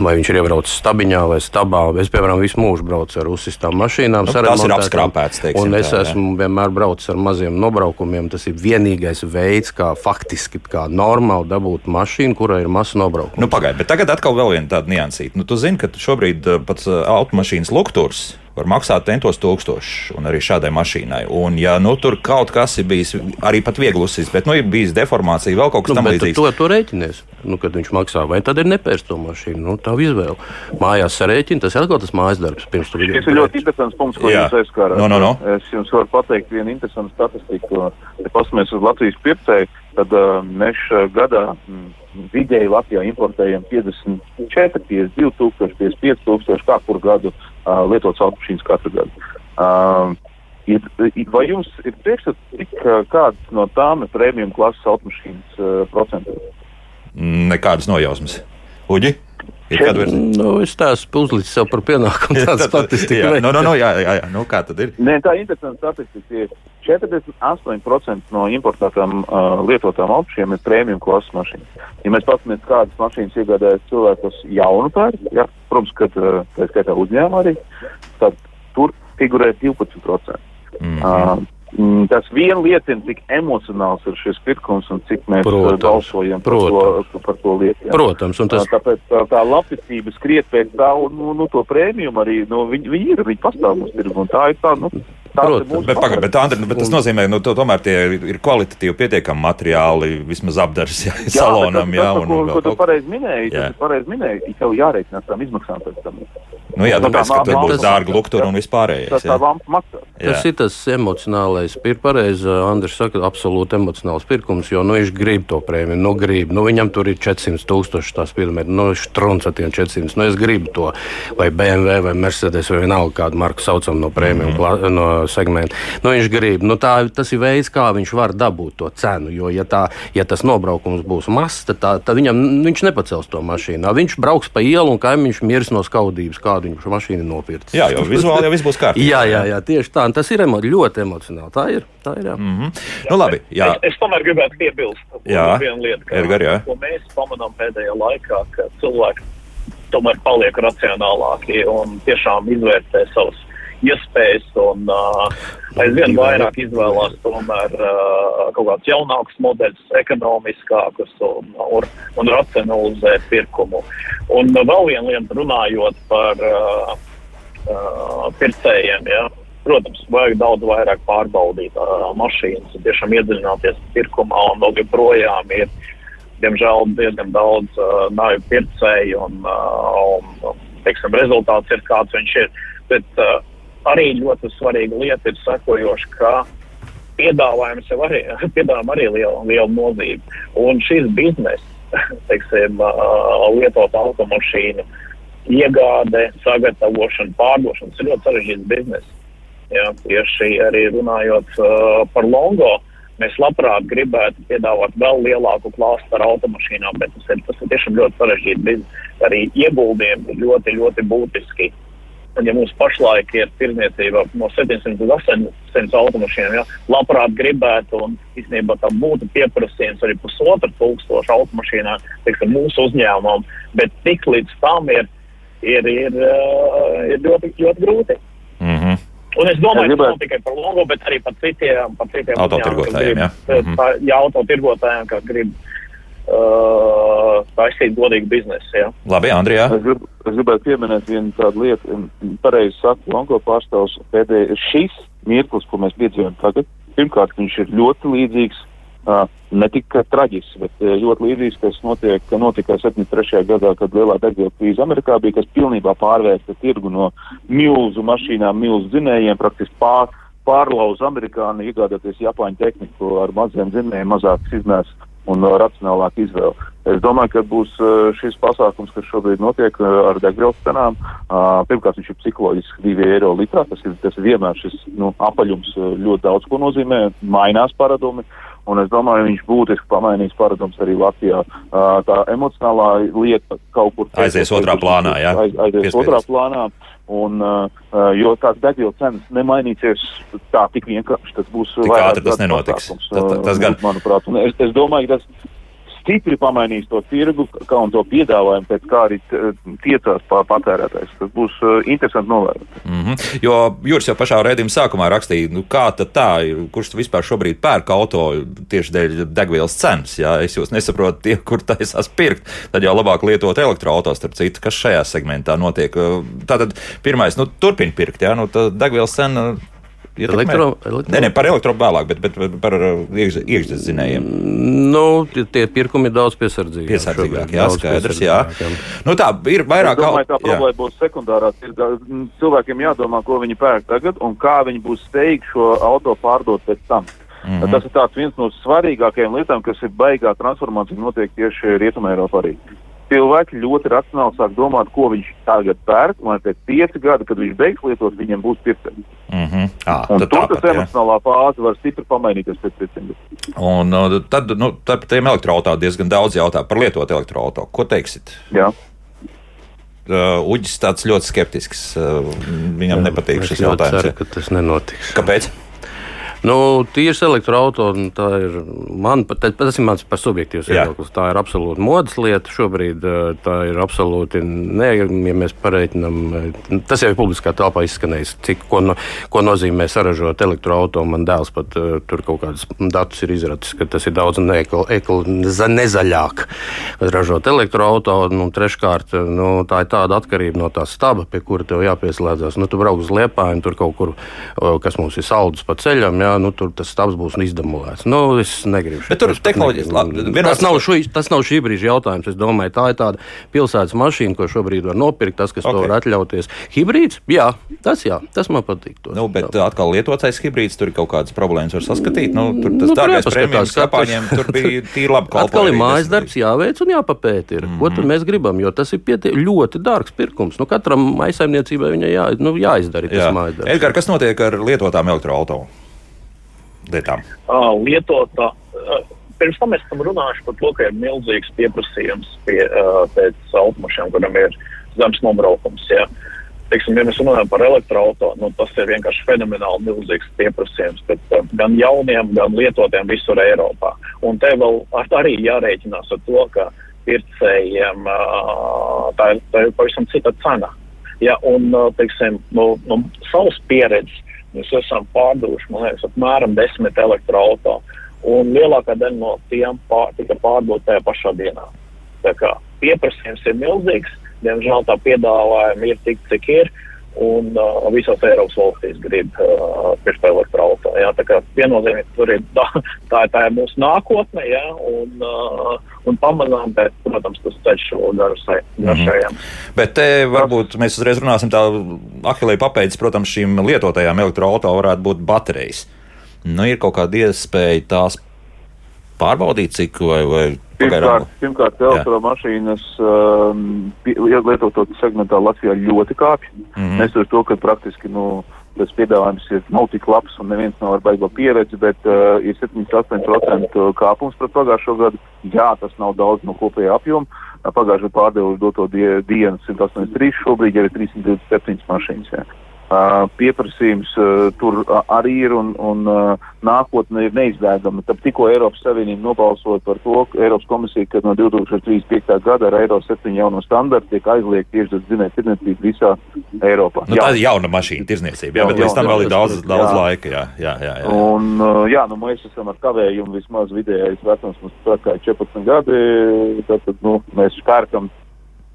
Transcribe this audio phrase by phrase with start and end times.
[0.00, 1.82] Vai viņš ir iebraucis stabiņā vai stabā.
[2.00, 4.28] Es, piemēram, visu mūžu braucu ar uzsistām mašīnām.
[4.28, 8.30] Nu, tās ir apskrāpētas, teiksim Un es tā, esmu vienmēr braucis ar maziem nobraukumiem.
[8.32, 13.44] Tas ir vienīgais veids, kā faktiski kā normāli dabūt mašīnu, kurai ir masa nobraukuma.
[13.44, 15.36] Nu, Pagaidiet, bet tagad atkal vēl viena tāda niansīta.
[15.38, 20.26] Nu, tu zini, ka šobrīd eh, pats eh, automašīnas lukturs var maksāt centos tūkstošus, un
[20.28, 21.22] arī šādai mašīnai.
[21.32, 24.66] Un, ja nu, tur kaut kas ir bijis arī pat viegli uzsīts, bet nu, ir
[24.68, 26.36] bijis deformācija, vēl kaut kas Nu, tam bet tu līdzīgs.
[26.36, 28.26] to, to rēķinies, nu, kad viņš maksā.
[28.28, 29.62] Vai tad ir nepērst to mašīnu?
[29.64, 30.36] Nu, tā ir izvēle.
[30.80, 32.68] Mājās sarēķina, tas ir atkal tas mājas darbs.
[32.72, 34.46] Pirms tu Tas ir ļoti interesants punkts, ko Jā.
[34.46, 35.00] jūs aizskārāt.
[35.00, 35.32] No, no, no.
[35.56, 37.88] Es jums varu pateikt vienu interesantu statistiku.
[38.20, 41.86] Ja paskatāmies uz Latvijas pircēju, tad uh, mēs uh, gadā mm,
[42.34, 48.94] vidēji Latvijā importējam 54, 52 tūkstoši, 55 tūkstoši kā kur gadu uh, lietotas automašīnas katru
[48.98, 49.30] gadu.
[49.56, 50.14] Uh,
[50.70, 50.84] Ir,
[51.34, 56.36] vai jums ir priekšstats, uh, kāds no tām ir prēmijuma klases automašīnas uh, procentu?
[57.18, 58.38] Nekādas nojausmas.
[58.92, 59.16] Uģi?
[59.72, 60.24] Ir kāda versija?
[60.38, 63.20] Nu, es tās uzliku sev par pienākumu tādu statistiku.
[63.20, 64.28] jā, no, no, no, jā, jā, jā.
[64.32, 64.92] Nu, kā tad ir?
[64.98, 66.44] Nē, tā ir interesanta statistika.
[66.44, 66.52] ir
[66.82, 71.82] 48% no importētām uh, lietotām automašīnām ir prēmiju klases mašīnas.
[72.02, 76.66] Ja mēs paskatāmies, kādas mašīnas iegādājas cilvēki, kas jaunu pērk, ja, protams, ka uh, tā
[76.66, 77.54] ir skaitā uzņēmuma arī,
[78.22, 78.38] tad
[78.74, 80.40] tur figurē 12%.
[80.80, 81.38] Mm -hmm.
[81.38, 81.51] Uh,
[82.10, 86.52] tas vien liecina, cik emocionāls ir šis pirkums un cik mēs Protams, uh, balsojam par
[86.52, 87.06] protams.
[87.12, 87.86] to, par to lietu.
[87.86, 87.92] jā.
[87.94, 91.64] Protams, un tas Tā, Tāpēc tā, tā labticība skriet pēc tā, un nu, nu, to
[91.64, 94.20] prēmiju arī nu, viņi, viņi ir, viņi pastāv mums tirgu.
[94.20, 94.90] un Tā ir tā, nu,
[95.34, 95.86] Protams.
[95.86, 98.92] Bet, pagaid, bet, Andri, nu, bet tas nozīmē, ka nu, to- tomēr tie ir- kvalitatīvi
[98.98, 101.88] pietiekami materiāli, vismaz apdars jā, salonam.
[101.90, 103.68] bet Jā, tas, tas, un, ko, un ko tu pareizi minēji, Jā.
[103.72, 106.20] tas pareizi minēji, ir jau jārēķinās tām izmaksām pēc tam.
[106.76, 109.08] nu, jā, tāpēc, tā ka tur būs dārga luktura un vispārējais.
[109.08, 109.54] Tas tā jā.
[109.68, 110.02] maksā.
[110.22, 110.48] Tas Jā.
[110.48, 112.46] ir tas emocionālais, ir pareizi.
[112.46, 115.98] Andris saka, absolūti emocionāls pirkums, jo nu, viņš grib to prēmiju.
[115.98, 116.52] Nu, grib.
[116.54, 118.70] Nu, viņam tur ir 400 tūkstoši tās pilnīgi.
[118.70, 120.16] Nu, viņš trunca tie 400.
[120.16, 120.92] Nu, es gribu to.
[121.38, 124.90] Vai BMW, vai Mercedes, vai vienalga kādu marku saucam no prēmiju mm -hmm.
[124.90, 125.76] no segmenta.
[126.02, 126.64] Nu, viņš grib.
[126.66, 129.30] Nu, tā, tas ir veids, kā viņš var dabūt to cenu.
[129.30, 133.42] Jo, ja, tā, ja tas nobraukums būs mazs, tad, tā, tad viņam, viņš nepacels to
[133.44, 133.92] mašīnu.
[133.92, 137.74] Viņš brauks pa ielu un kaimiņš mirs no skaudības, kādu viņš mašīnu nopirks.
[137.76, 139.06] jā, jo vizuāli jau viss būs kārtībā.
[139.06, 140.08] Jā, jā, jā, tieši tā.
[140.08, 141.50] Un Tas ir emo ļoti emocionāli.
[141.50, 141.86] Tā ir.
[142.02, 142.34] Tā ir jā.
[142.38, 142.80] Mm -hmm.
[143.10, 143.72] Nu, labi, jā.
[143.74, 145.58] Es, es tomēr gribētu piebilst Jā.
[145.58, 146.60] vienu lietu, ka, Edgar, jā.
[146.64, 149.22] ko mēs pamanām pēdējā laikā, ka cilvēki
[149.90, 153.38] tomēr paliek racionālāki un tiešām izvērtē savas
[153.86, 155.44] iespējas un uh,
[155.82, 161.86] aizvien vairāk izvēlās tomēr uh, kaut kādus jaunākus modeļus, ekonomiskākus un, un,
[162.20, 163.82] un racionalizē pirkumu.
[164.30, 166.96] Un uh, vēl viena lieta runājot par uh,
[167.68, 169.08] uh, pircējiem.
[169.10, 169.28] Ja?
[169.66, 175.70] Protams, vajag daudz vairāk pārbaudīt uh, mašīnas tiešām iedziļināties pirkumā, un vēl joprojām ir,
[176.42, 182.50] diemžēl, diezgan daudz uh, nāju pircēju, un, uh, un teiksim, rezultāts ir kāds viņš ir.
[182.90, 183.38] Bet uh,
[183.90, 186.32] arī ļoti svarīga lieta ir sekojoša, ka
[187.18, 188.22] piedāvājums jau arī,
[188.56, 190.42] piedāvājam arī liela, liela nozīme.
[190.58, 191.64] Un šis biznes,
[192.30, 194.86] teiksim, uh, lietot automašīnu,
[195.52, 199.10] iegāde, sagatavošana, pārdošana, tas ir ļoti sarežģīts biznes.
[199.72, 202.74] Jā, tieši arī runājot uh, par Longo,
[203.20, 207.96] mēs labprāt gribētu piedāvāt vēl lielāku klāstu ar automašīnām, bet tas ir, tas ir tiešām
[208.00, 208.76] ļoti sarežģīti.
[209.22, 211.70] Arī ieguldījumi ļoti, ļoti būtiski.
[212.32, 218.14] Un, ja mums pašlaik ir tirdzniecība no 700 līdz 800 automašīnām, ja, labprāt gribētu, un
[218.40, 223.44] īstenībā tam būtu pieprasījums arī pusotra tūkstoša automašīnā, teiksim, mūsu uzņēmumam,
[223.76, 225.10] bet tik līdz tam ir,
[225.60, 228.16] ir, ir, uh, ir ļoti, ļoti grūti.
[228.60, 228.96] Mm -hmm.
[229.40, 233.14] Un es domāju, ka ne tikai par Longo, bet arī par citiem, par citiem Autotirgotājiem,
[233.14, 233.74] grib, Mhm.
[233.76, 235.52] tā, jā, autotirgotājiem, kas grib
[236.30, 238.72] uh, taisīt godīgu biznesu.
[238.76, 238.90] Jā.
[239.10, 239.68] Labi, Andrijā.
[239.76, 242.02] Es, grib, es gribētu pieminēt vienu tādu lietu,
[242.44, 244.98] pareizi saka Longo pārstāvs, pēdējais šis
[245.28, 246.68] mirklis, ko mēs piedzīvojam tagad.
[246.96, 248.64] Pirmkārt, viņš ir ļoti līdzīgs,
[249.08, 253.44] uh, ne tikai traģisks, bet ļoti līdzīgs, kas notiek, ka notika 73.
[253.48, 257.10] gadā, kad lielā degvielu krīze Amerikā bija, kas pilnībā pārvērsta tirgu no
[257.48, 260.12] milzu mašīnām, milzu dzinējiem, praktiski pār,
[260.48, 264.92] pārlauza amerikāni iegādāties japāņu tehniku ar maziem dzinējiem, mazākas izmērs
[265.30, 266.68] un uh, racionālāku izvēli.
[266.90, 270.98] Es domāju, ka būs uh, šis pasākums, kas šobrīd notiek uh, ar degvielas cenām.
[271.68, 273.62] Pirmkārt, viņš ir psiholoģiski 2 eiro litrā.
[273.70, 278.26] Tas ir, tas vienmēr šis nu, apaļums ļoti daudz ko nozīmē, mainās paradumi.
[278.70, 281.40] Un es domāju, viņš būtiski pamainīs paradumus arī Latvijā.
[282.06, 285.32] Tā emocionālā lieta kaut kur Aizies otrā plānā, jā.
[285.34, 285.98] Aiz, aizies Piespiedīs.
[286.04, 286.68] otrā plānā.
[287.12, 290.00] Un, uh, uh, jo tās degvielas cenas nemainīsies
[290.54, 291.34] tā tik vienkārši.
[291.36, 292.86] Tas būs Tik ātri tas nenotiks.
[292.88, 293.76] Tas- tas- uh, gan.
[293.84, 295.51] Manuprāt, un es, es domāju, ka tas
[296.02, 299.52] stipri pamainīs to tirgu, kā un to piedāvājumu, pēc kā arī t-
[299.84, 301.14] tiecās pa- patērētājs.
[301.18, 302.78] Tas būs uh, interesanti novērot.
[302.84, 303.38] Mm -hmm.
[303.42, 307.90] Jo Juris jau pašā raidījuma sākumā rakstīja, nu, kā tā ir, kurš vispār šobrīd pērk
[307.90, 310.18] auto tieši dēļ degvielas cenas.
[310.18, 314.60] Jā, es jūs nesaprotu, tie, kur taisās pirkt, tad jau labāk lietot elektroautorus, starp citu,
[314.60, 315.94] kas šajā segmentā notiek.
[316.46, 319.56] Tātad pirmais, nu, turpin pirkt, jā, nu, degvielas cena.
[320.16, 323.86] Elektro- elektro- Nē, nē, par elektro vēlāk, bet, bet par uh, iekš- iekšzemes
[324.92, 326.88] Nu, tie- tie pirkumi ir daudz piesardzīgāki.
[326.92, 327.48] piesardzīgāk.
[327.48, 328.20] šobrīd, Jā, skaidrs.
[328.20, 328.44] Jā.
[328.44, 331.52] piesardzīgāki, Nu, tā ir vairāk domāju, tā problēma būs sekundārā.
[331.60, 331.98] tirgā.
[332.08, 336.60] Mm, Cilvēkiem jādomā, ko viņi pērk tagad un kā viņi būs spējīgi šo auto pārdot
[336.66, 337.06] pēc tam.
[337.44, 337.70] Mm -hmm.
[337.70, 342.56] Tas ir viens no svarīgākajiem lietām, kas ir baigā transformācija notiek tieši Rietumē Eiropā arī.
[343.12, 347.56] Cilvēki ļoti racionāli sāk domāt, ko viņš tagad pērk, un pēc pieci gadi, kad viņš
[347.58, 348.94] beigs lietot, viņiem būs pirkts.
[349.32, 349.68] Mm -hmm.
[349.86, 350.72] à, Un tad tur tas jā.
[350.74, 353.56] emocionālā fāze var stipri pamainīties pēc pieciem gadiem.
[353.56, 357.68] Un uh, tad, nu, tad par tiem elektroautām diezgan daudz jautā par lietotu elektroautorātu.
[357.72, 358.32] Ko teiksit?
[358.52, 358.72] Jā.
[360.02, 361.82] Uh, Uģis tāds ļoti skeptisks.
[361.96, 362.26] Uh,
[362.78, 364.00] viņam nepatīk Es šis jautājums.
[364.00, 364.14] ceru, jā.
[364.18, 365.12] ka tas nenotiks.
[365.14, 365.50] Kāpēc?
[366.42, 368.56] Nu, tīrs elektroautorāts, tā ir
[368.90, 371.12] man, tas ir mans par subjektīvs viedoklis.
[371.14, 373.04] Tā ir absolūti modes lieta šobrīd.
[373.44, 375.06] Tā ir absolūti, ne, ja
[375.38, 378.96] mēs pareiķinām, eh, tas jau ir publiskā telpā izskanējis, cik ko, no,
[379.30, 381.06] ko nozīmē saražot elektroautorātu.
[381.12, 384.42] Man dēls pat tur kaut kādus datus ir izradis, ka tas ir daudz
[385.78, 386.46] nezaļāk
[387.14, 388.38] ražot elektroautorātu.
[388.42, 392.58] Nu, treškārt, nu, tā ir tāda atkarība no tā staba, pie kura tev jāpieslēdzas.
[392.58, 394.14] Nu, tu brauc uz liepāju, tur kaut kur,
[394.82, 398.06] kas mums ir saldus pa ceļam, jā, nu, tur tas stabs būs izdemolēts.
[398.06, 399.02] Nu, es negribu.
[399.08, 402.28] Bet tur pat tehnoloģijas- labi, Tas nav, šo, tas nav šī brīža jautājums.
[402.28, 403.18] Es domāju, tā ir tāda
[403.52, 405.72] pilsētas mašīna, ko šobrīd var nopirkt, tas, kas okay.
[405.72, 406.48] to var atļauties.
[406.74, 408.96] Hibrīds, jā, tas, jā, tas man patīk.
[409.02, 409.12] To.
[409.14, 412.32] Nu, bet uh, atkal lietotais hibrīds, tur ir kaut kādas problēmas, var saskatīt.
[412.34, 415.78] Nu, tur tas Nu, dārgais prēmijas Japāņiem tur bija tīri labi Atkal ir kalpojumi.
[415.78, 417.52] mājas darbs jāveic un jāpapēta.
[417.52, 417.66] Ir.
[417.66, 417.78] Mm -hmm.
[417.78, 417.96] Ko Mhm.
[417.96, 418.60] tad mēs gribam?
[418.60, 420.58] Jo tas ir pieti, ļoti dārgs pirkums.
[420.58, 423.32] Nu, katram maisaimniecībai viņai jā, nu, jāizdara tas Jā.
[423.32, 423.70] mājas darbs.
[423.74, 425.66] Edgars, kas notiek ar lietotām elektroautorātām?
[426.90, 427.22] Lietām.
[427.86, 428.50] lietotā.
[428.74, 429.04] Uh,
[429.42, 432.60] pirms tam mēs esam runājuši par to, ka ir milzīgs pieprasījums pie,
[433.16, 434.54] pēc automašīnām, kurām ir
[434.96, 435.86] zemes nobraukums.
[435.90, 436.06] Ja.
[436.72, 441.74] Teiksim, ja mēs runājam par elektroautorātu, nu, tas ir vienkārši fenomenāli milzīgs pieprasījums pēc, gan
[441.76, 443.92] jauniem, gan lietotiem visur Eiropā.
[444.24, 446.70] Un te vēl ar- arī jārēķinās ar to, ka
[447.04, 448.06] pircējiem
[449.18, 450.70] tā, ir, tā ir pavisam cita cena.
[451.20, 451.68] Ja, un,
[451.98, 454.22] teiksim, no, no savas pieredzes
[454.54, 458.00] mēs esam pārdevuši, man liekas, apmēram desmit elektroautorātu.
[458.22, 461.64] Un lielākā daļa no tiem pār, tika pārdot tajā pašā dienā.
[462.82, 464.12] Pieprasījums ir milzīgs,
[464.44, 466.70] diemžēl tā piedāvājuma ir tik, cik ir.
[467.20, 470.94] Un uh, visās Eiropas valstīs grib uh, pirkt elektroautorātu.
[471.02, 472.64] Jā, tā kā viennozīmīgi tur ir tā,
[473.12, 478.16] tā, tā ir mūsu nākotne, jā, un, uh, un pamazām, bet, protams, tas ceļš vēl
[478.22, 478.46] garš
[478.88, 479.38] garšajam.
[479.76, 481.62] Bet te varbūt mēs uzreiz runāsim tā,
[482.32, 485.86] Ahilē papēdis, protams, šīm lietotajām elektroautorātām varētu būt baterijas.
[486.48, 488.16] Nu, ir kaut kāda iespēja tās
[489.20, 490.44] pārbaudīt, cik vai, vai
[490.82, 491.28] pagaidām.
[491.40, 496.50] Pirmkārt, elektromašīnas um, pie- lietoto segmentā Latvijā ļoti kāpj.
[496.52, 496.64] Mm.
[496.76, 496.98] -hmm.
[497.00, 498.44] Nesoties to, ka praktiski nu,
[498.78, 502.56] tas piedāvājums ir, nav tik labs un neviens nav ar baigo pieredzi, bet uh, ir
[502.60, 505.18] 78% kāpums pret pagājušo gadu.
[505.42, 507.26] Jā, tas nav daudz no kopējā apjoma.
[507.62, 512.32] Pagājušajā gadā pārdevuši doto die, dienu 183, šobrīd jau ir 327 mašīnas.
[512.32, 512.44] Jā.
[513.38, 514.10] Pieprasījums
[514.60, 514.82] tur
[515.12, 516.06] arī ir un, un
[516.64, 518.04] nākotne ir neizbēgama.
[518.06, 522.38] Tad tikko Eiropas Savienība nobalsoja par to, ka Eiropas komisija, ka no 2035.
[522.44, 526.12] gada ar Eiro 7 jauno standartu tiek aizliegta tieši dzinēja tirdzniecība visā
[526.62, 527.06] Eiropā.
[527.10, 529.32] Nu, tā ir jauna mašīna tirzniecība, jā, Jā, bet jā, līdz tam jā, vēl ir
[529.32, 529.94] daudz, daudz jā.
[529.98, 530.32] laika.
[530.32, 531.14] Jā, jā, jā, jā.
[531.16, 535.66] Un, jā, nu, mēs esam ar kavējumu vismaz vidējais vecums, mums tā kā ir 14
[535.66, 536.02] gadi,
[536.68, 538.10] tad, tad nu, mēs pērkam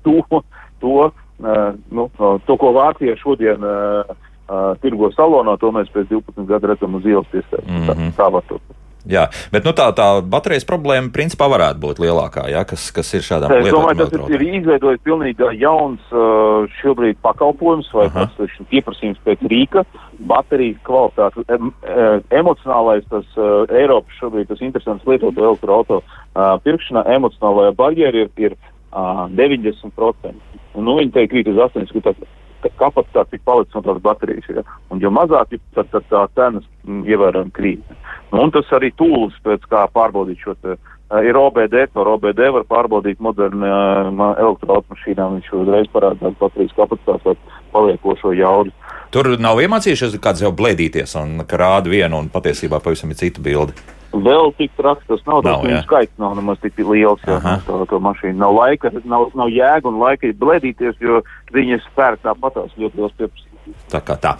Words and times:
to, 0.06 0.42
to, 0.84 1.10
nu, 1.40 2.10
uh, 2.18 2.42
to 2.48 2.58
ko 2.58 2.74
Vācija 2.74 3.16
šodien 3.22 3.64
uh, 3.64 4.16
uh, 4.50 4.74
tirgo 4.82 5.12
salonā, 5.14 5.58
to 5.62 5.72
mēs 5.76 5.92
pēc 5.94 6.10
12 6.10 6.50
gadu 6.50 6.74
redzam 6.74 6.96
uz 6.98 7.06
ielas 7.06 7.30
piestājas. 7.32 7.68
Mm 7.68 7.80
Mhm. 7.84 7.92
-hmm. 7.92 8.12
Tā, 8.12 8.24
tā 8.24 8.32
var 8.34 8.44
to. 8.50 8.60
Jā, 9.08 9.28
bet 9.54 9.64
nu, 9.64 9.72
tā, 9.72 9.88
tā 9.96 10.22
baterijas 10.28 10.66
problēma 10.68 11.12
principā 11.16 11.48
varētu 11.48 11.80
būt 11.80 12.02
lielākā, 12.04 12.50
jā, 12.52 12.64
kas, 12.68 12.90
kas 12.92 13.14
ir 13.16 13.24
šādām 13.24 13.54
Es 13.56 13.70
domāju, 13.72 14.04
tas 14.04 14.12
ir, 14.28 14.42
ir 14.42 14.56
izveidojis 14.60 15.00
pilnīgi 15.06 15.48
jauns 15.62 16.02
uh, 16.12 16.68
šobrīd 16.82 17.22
pakalpojums 17.24 17.88
vai 17.96 18.10
Aha. 18.10 18.28
tas 18.36 18.52
pieprasījums 18.68 19.22
pēc 19.24 19.46
rīka, 19.48 19.86
baterijas 20.20 20.82
kvalitāte, 20.84 21.46
em, 21.48 21.72
em, 21.88 22.22
emocionālais 22.36 23.08
tas 23.10 23.26
uh, 23.40 23.64
Eiropas 23.72 24.20
šobrīd 24.20 24.52
tas 24.52 24.62
interesants 24.66 25.08
lietoto 25.08 25.46
elektroauto 25.46 26.02
uh, 26.02 26.58
pirkšanā, 26.66 27.06
emocionālajā 27.16 27.76
barjera 27.80 28.26
ir, 28.26 28.30
ir 28.36 28.58
uh, 28.92 29.26
90%. 29.34 30.36
Un, 30.78 30.86
nu, 30.86 30.98
viņi 31.00 31.14
teikt, 31.16 31.32
krīt 31.34 31.50
uz 31.52 31.62
80%. 31.70 32.28
ka 32.62 32.70
tā 32.70 32.74
Kapacitāte 32.78 33.36
tik 33.36 33.46
palicis 33.46 33.76
no 33.78 33.84
tās 33.86 34.02
baterijas. 34.02 34.50
Ja? 34.50 34.64
Un, 34.90 35.02
jo 35.02 35.12
mazāk, 35.14 35.58
tad, 35.76 35.90
tad 35.94 36.06
tā 36.10 36.26
cenas 36.36 36.66
mm, 36.86 37.06
ievērojami 37.08 37.54
krīt. 37.54 37.98
Nu, 38.32 38.44
un 38.44 38.52
tas 38.52 38.70
arī 38.76 38.92
tūlis, 38.98 39.38
pēc 39.46 39.66
kā 39.72 39.86
pārbaudīt 39.94 40.42
šo 40.44 40.56
te, 40.62 40.76
uh, 40.76 41.22
ir 41.24 41.38
OBD, 41.38 41.78
caur 41.94 42.14
OBD 42.16 42.44
var 42.56 42.68
pārbaudīt 42.70 43.22
modernām 43.24 44.20
uh, 44.20 44.34
elektroautomašīnām, 44.42 45.38
viņš 45.38 45.54
uzreiz 45.62 45.92
parāda 45.94 46.26
tādu 46.26 46.42
baterijas 46.42 46.76
kapacitāti 46.80 47.30
vai 47.30 47.38
paliekošo 47.76 48.34
jaudu. 48.38 48.74
Tur 49.14 49.38
nav 49.40 49.62
iemācījušies 49.64 50.18
kāds 50.24 50.44
jau 50.44 50.52
blēdīties 50.56 51.16
un 51.22 51.46
ka 51.48 51.60
rāda 51.62 51.92
vienu 51.92 52.20
un 52.20 52.34
patiesībā 52.34 52.82
pavisam 52.84 53.14
ir 53.14 53.22
cita 53.22 53.44
bilde. 53.44 53.78
Vēl 54.14 54.54
tik 54.58 54.72
traks 54.78 55.04
tas 55.10 55.24
nav, 55.28 55.42
Nav, 55.44 55.48
tas 55.48 55.66
viņu 55.66 55.76
jā. 55.76 55.82
skaits 55.84 56.22
nav 56.22 56.38
nemaz 56.38 56.62
tik 56.64 56.80
liels, 56.80 57.24
ja 57.28 57.42
Aha. 57.42 57.58
to, 57.68 58.00
mašīnu 58.00 58.40
nav 58.40 58.56
laika, 58.56 58.92
nav, 59.04 59.30
nav 59.36 59.52
jēga 59.52 59.90
un 59.92 60.00
laika 60.00 60.32
blēdīties, 60.40 60.96
jo 61.04 61.22
viņas 61.54 61.86
spērk 61.92 62.24
tāpatās 62.24 62.72
ļoti 62.80 63.02
liels 63.02 63.18
pieprasījums. 63.20 63.54
Tā 63.92 64.00
kā 64.04 64.16
tā. 64.20 64.34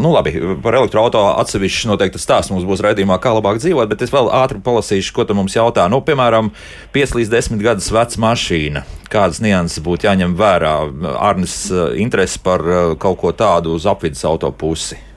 Nu, 0.00 0.12
labi, 0.12 0.32
par 0.64 0.76
elektroautorātu 0.78 1.40
atsevišķi 1.42 1.90
noteikti 1.90 2.20
stāsts 2.20 2.52
mums 2.52 2.64
būs 2.68 2.82
raidījumā, 2.84 3.18
kā 3.20 3.32
labāk 3.36 3.60
dzīvot, 3.60 3.88
bet 3.90 4.04
es 4.04 4.12
vēl 4.12 4.30
ātri 4.40 4.60
palasīšu, 4.64 5.12
ko 5.16 5.26
tu 5.28 5.36
mums 5.36 5.56
jautā. 5.56 5.84
Nu, 5.92 6.00
piemēram, 6.04 6.48
5 6.96 7.16
līdz 7.18 7.32
10 7.34 7.64
gadus 7.64 7.90
veca 7.92 8.24
mašīna. 8.24 8.84
Kādas 9.12 9.42
nianses 9.44 9.84
būtu 9.84 10.08
jāņem 10.08 10.36
vērā? 10.38 10.74
Arnis 11.18 11.62
eh, 11.72 11.96
interesi 12.00 12.40
par 12.44 12.64
eh, 12.64 12.82
kaut 13.00 13.20
ko 13.20 13.36
tādu 13.36 13.76
uz 13.76 13.88
apvidus 13.90 14.24
auto 14.28 14.52
pusi. 14.52 15.09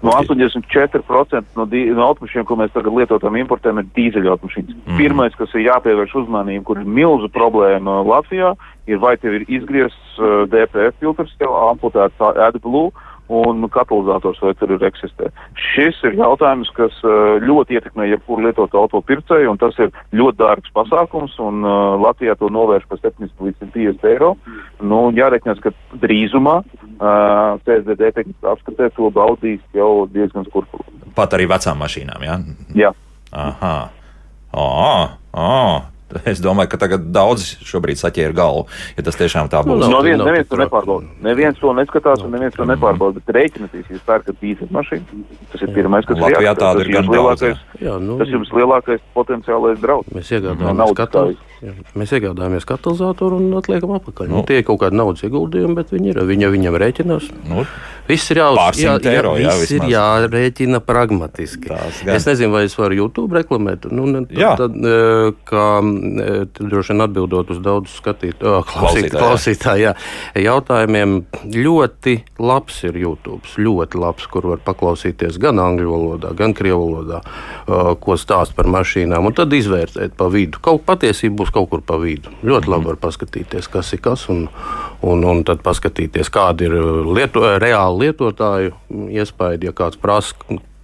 No 0.00 0.14
84% 0.16 1.58
no, 1.58 1.66
no 1.68 2.04
automašīnām, 2.06 2.46
ko 2.48 2.56
mēs 2.56 2.72
tagad 2.72 2.94
lietojam, 2.96 3.36
importējam, 3.36 3.82
ir 3.82 3.90
dīzeļa 3.98 4.32
automašīnas. 4.34 4.72
Mhm. 4.72 4.86
Mm. 4.88 5.00
Pirmais, 5.02 5.36
kas 5.36 5.52
ir 5.54 5.66
jāpievērš 5.66 6.16
uzmanību, 6.22 6.64
kur 6.70 6.80
ir 6.80 6.88
milzu 6.88 7.28
problēma 7.34 8.00
Latvijā, 8.08 8.54
ir 8.88 9.02
vai 9.02 9.16
tev 9.20 9.36
ir 9.36 9.46
izgriezts 9.48 10.16
uh, 10.18 10.46
DPF 10.50 10.96
filtrs, 11.02 11.36
tev 11.40 11.52
amputēts 11.68 12.24
AdBlue 12.30 12.88
un 13.30 13.62
katalizators 13.70 14.40
vai 14.42 14.52
tur 14.58 14.74
ir 14.74 14.84
eksistē. 14.88 15.30
Šis 15.70 15.98
ir 16.08 16.16
jautājums, 16.18 16.70
kas 16.74 16.96
uh, 17.06 17.38
ļoti 17.42 17.78
ietekmē 17.78 18.08
jebkuru 18.10 18.48
lietotu 18.48 18.80
auto 18.80 19.00
pircēju, 19.06 19.52
un 19.52 19.60
tas 19.60 19.76
ir 19.78 19.92
ļoti 20.16 20.40
dārgs 20.40 20.72
pasākums, 20.74 21.36
un 21.42 21.62
uh, 21.62 21.94
Latvijā 22.02 22.34
to 22.40 22.50
novērš 22.50 22.88
par 22.90 23.02
70 23.04 23.46
līdz 23.46 23.62
150 23.62 24.08
eiro. 24.10 24.32
Nu, 24.82 25.02
jāreķinās, 25.14 25.62
ka 25.62 25.72
drīzumā 26.02 26.56
uh, 26.64 27.60
CSDD 27.66 28.10
tehniskā 28.18 28.56
apskatē 28.56 28.90
to 28.96 29.12
baudīs 29.14 29.62
jau 29.76 30.08
diezgan 30.10 30.48
skurpuli. 30.50 31.14
Pat 31.14 31.38
arī 31.38 31.46
vecām 31.50 31.78
mašīnām, 31.82 32.26
jā? 32.26 32.36
Jā. 32.86 32.92
Aha. 33.30 33.76
Oh, 34.50 35.06
oh. 35.38 35.90
Es 36.26 36.40
domāju, 36.42 36.70
ka 36.72 36.78
tagad 36.82 37.04
daudz 37.14 37.44
šobrīd 37.66 37.98
saķēra 38.00 38.34
galvu, 38.34 38.64
ja 38.96 39.02
tas 39.06 39.14
tiešām 39.18 39.50
tā 39.52 39.60
Nu, 39.64 39.76
būs. 39.76 39.84
nav 39.86 39.90
No 39.90 40.00
nav 40.18 40.26
neviens 40.30 40.48
to 40.50 40.56
nepārbauda. 40.58 41.06
Neviens 41.22 41.58
to 41.60 41.72
neskatās 41.76 42.24
un 42.26 42.32
neviens 42.34 42.54
to 42.56 42.64
nepārbauda, 42.66 43.20
bet 43.20 43.34
rēķināties, 43.36 43.84
ja 43.90 43.96
jūs 43.96 44.02
pērkat 44.08 44.40
dīzeļu 44.42 44.70
mašīnu. 44.74 45.22
Tas 45.52 45.62
ir 45.62 45.70
pirmais, 45.76 46.06
kas 46.08 46.18
ir 46.18 46.24
tādu 46.58 46.80
Tas 46.80 46.86
ir 46.86 46.92
gan 46.92 47.04
jums 47.04 47.14
lielākais, 47.14 47.62
Jā, 47.80 47.94
nu, 48.02 48.18
tas 48.18 48.28
jums 48.34 48.50
lielākais 48.52 49.00
potenciālais 49.14 49.78
draudz. 49.80 50.10
Mēs 50.14 50.30
No 50.30 50.36
iegādājamies, 50.40 50.76
naudas 50.82 50.96
katal... 50.98 51.30
skaitas. 51.32 51.46
Jā, 51.60 51.72
mēs 52.00 52.12
iegādājamies 52.16 52.64
katalizatoru 52.64 53.36
un 53.36 53.50
atliekam 53.58 53.90
atpakaļ. 53.98 54.28
Nu, 54.32 54.36
Nu. 54.40 54.44
tie 54.48 54.58
ir 54.60 54.64
kaut 54.64 54.80
kādi 54.80 54.96
naudas 54.96 55.20
ieguldījumi, 55.26 55.74
bet 55.76 55.90
viņi 55.92 56.08
ir. 56.14 56.20
Viņa 56.24 56.48
viņam 56.54 56.76
rēķinās. 56.80 57.26
Nu, 57.50 57.66
Viss 58.10 58.30
ir, 58.34 58.40
jāuz, 58.42 58.58
Pārsimt 58.58 59.06
eiro, 59.10 59.36
jā, 59.40 59.52
viss 59.60 59.74
ir 59.76 59.86
jārēķina 59.92 60.80
pragmatiski. 60.84 61.70
Es 62.10 62.26
nezinu, 62.28 62.52
vai 62.56 62.64
es 62.66 62.74
varu 62.78 62.98
YouTube 63.04 63.36
reklamēt. 63.38 63.86
Nu, 63.94 64.06
ne, 64.10 64.24
Jā. 64.34 64.52
tad, 64.58 64.74
tad, 64.74 64.90
eh, 64.90 65.30
kā 65.48 65.66
eh, 65.80 66.44
tad 66.50 66.70
droši 66.72 66.94
vien 66.94 67.04
atbildot 67.06 67.50
uz 67.54 67.60
daudzu 67.62 67.92
skatīt, 68.00 68.42
oh, 68.46 68.60
klausīt, 68.66 69.10
Klausītāju, 69.14 69.84
jā. 69.84 69.92
jā, 70.34 70.42
jautājumiem, 70.48 71.16
ļoti 71.54 72.16
labs 72.42 72.82
ir 72.88 72.98
YouTube. 73.00 73.40
Ļoti 73.60 74.00
labs, 74.00 74.26
kur 74.30 74.48
var 74.52 74.62
paklausīties 74.64 75.38
gan 75.42 75.60
angļu 75.62 75.90
valodā, 75.90 76.34
gan 76.38 76.54
krievu 76.56 76.86
valodā, 76.88 77.22
eh, 77.24 77.92
ko 78.00 78.18
stāst 78.20 78.56
par 78.58 78.66
mašīnām, 78.70 79.26
un 79.30 79.36
tad 79.36 79.52
izvērtēt 79.56 80.16
pa 80.18 80.28
vidu. 80.32 80.60
Kaut 80.64 80.84
patiesība 80.88 81.42
būs 81.44 81.52
kaut 81.54 81.70
kur 81.70 81.80
pa 81.86 81.98
vidu. 82.02 82.32
Ļoti 82.42 82.66
Mhm. 82.66 82.72
labi 82.74 82.90
var 82.90 82.96
paskatīties, 82.96 83.70
kas 83.70 83.92
ir 83.92 84.00
kas, 84.04 84.28
un, 84.28 84.48
un, 85.02 85.24
un 85.24 85.44
tad 85.44 85.62
paskatīties, 85.62 86.30
kāda 86.32 86.66
ir 86.68 86.74
lieto, 87.14 87.40
reāla 87.60 87.99
lietotāju 88.00 88.74
iespēja, 89.14 89.62
ja 89.70 89.76
kāds 89.76 90.00
prasa. 90.00 90.34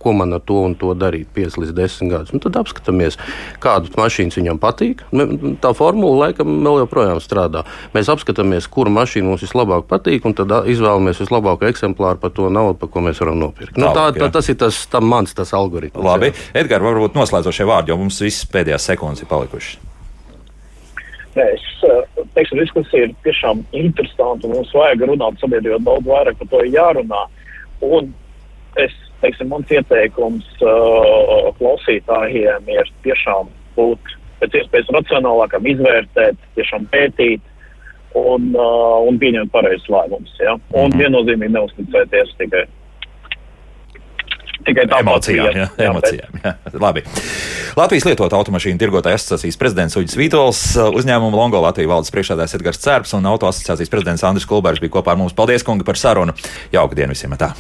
Ko 0.07 0.12
man 0.14 0.31
ar 0.37 0.43
to 0.47 0.55
un 0.62 0.75
to 0.79 0.93
darīt 0.95 1.33
5 1.35 1.57
līdz 1.59 1.71
10 1.75 2.11
gadus? 2.12 2.29
Un 2.37 2.39
tad 2.45 2.55
apskatāmies, 2.61 3.17
kādas 3.59 3.91
mašīnas 3.99 4.37
viņam 4.39 4.59
patīk. 4.62 5.01
Me- 5.11 5.57
Tā 5.64 5.73
formula 5.75 6.27
laikam 6.29 6.53
vēl 6.62 6.83
joprojām 6.85 7.19
strādā. 7.25 7.64
Mēs 7.97 8.07
apskatāmies, 8.12 8.69
kura 8.71 8.93
mašīna 8.93 9.27
mums 9.33 9.43
vislabāk 9.43 9.89
patīk, 9.91 10.29
un 10.29 10.37
tad 10.37 10.53
izvēlamies 10.71 11.19
vislabāko 11.25 11.67
eksemplāru 11.73 12.21
par 12.23 12.31
to 12.37 12.47
naudu, 12.53 12.77
par 12.85 12.93
ko 12.93 13.03
mēs 13.09 13.19
varam 13.25 13.41
nopirkt. 13.41 13.81
Nu, 13.81 13.89
tā, 13.97 14.12
tā, 14.14 14.31
tas 14.31 14.47
ir 14.53 14.61
tas 14.61 14.85
tam 14.93 15.09
mans 15.11 15.35
tas 15.35 15.51
algoritms. 15.57 16.05
labi. 16.05 16.31
jā. 16.31 16.62
Edgars, 16.62 16.87
varbūt 16.87 17.19
noslēdzošie 17.19 17.67
vārdi, 17.67 17.91
jo 17.91 17.97
mums 18.05 18.21
viss 18.23 18.47
pēdējās 18.47 18.87
sekundes 18.93 19.25
ir 19.27 19.33
palikušas. 19.33 19.81
Es 21.37 21.64
eh, 21.85 22.16
teikšu, 22.37 22.61
diskusija 22.61 23.09
ir 23.09 23.16
tiešām 23.24 23.64
interesanta. 23.76 24.51
Mums 24.51 24.70
vajag 24.76 25.07
runāt 25.11 25.41
sabiedrībā 25.43 25.80
daudz 25.87 26.07
vairāk 26.09 26.39
par 26.43 26.53
to 26.53 26.62
jārunā. 26.68 27.24
Un 27.87 28.12
es, 28.80 28.95
teiksim, 29.22 29.51
mans 29.53 29.72
ieteikums 29.72 30.47
uh, 30.61 31.51
klausītājiem 31.59 32.70
ir 32.76 32.93
tiešām 33.07 33.51
būt 33.76 34.16
pēc 34.41 34.57
iespējas 34.61 34.93
racionālākam, 34.93 35.68
izvērtēt, 35.72 36.41
tiešām 36.59 36.89
pētīt 36.93 37.45
un, 38.16 38.53
uh, 38.57 38.99
un 39.09 39.20
pieņemt 39.20 39.53
pareizus 39.53 39.89
lēmumus. 39.93 40.34
Ja? 40.41 40.57
Un 40.76 40.93
Mhm. 40.93 41.01
viennozīmīgi 41.01 41.57
neuzticēties 41.57 42.37
tikai. 42.41 42.66
Tikai 44.67 44.87
tāpat, 44.91 45.05
Emocijām, 45.07 45.53
jā, 45.55 45.67
jā, 45.79 45.91
emocijām. 45.93 46.41
Jā. 46.43 46.53
Labi. 46.83 47.05
Latvijas 47.79 48.09
lietot 48.09 48.35
automašīnu 48.35 48.81
tirgotāja 48.83 49.21
asociācijas 49.21 49.61
prezidents 49.61 49.99
Uģis 50.01 50.19
Vītols, 50.19 50.64
uzņēmuma 50.91 51.39
Longo 51.39 51.62
Latvijas 51.62 51.93
valdes 51.93 52.14
priekšādājs 52.14 52.59
Edgars 52.59 52.83
Cērps 52.83 53.14
un 53.19 53.31
auto 53.31 53.47
asociācijas 53.51 53.93
prezidents 53.93 54.27
Andris 54.27 54.49
Kulbērs 54.51 54.83
bija 54.83 54.99
kopā 54.99 55.14
ar 55.14 55.23
mums. 55.23 55.37
Paldies, 55.39 55.67
kungi, 55.67 55.87
par 55.87 56.01
sarunu. 56.01 56.35
Jauka 56.75 56.99
diena 56.99 57.14
visiem! 57.14 57.39
Tā. 57.39 57.55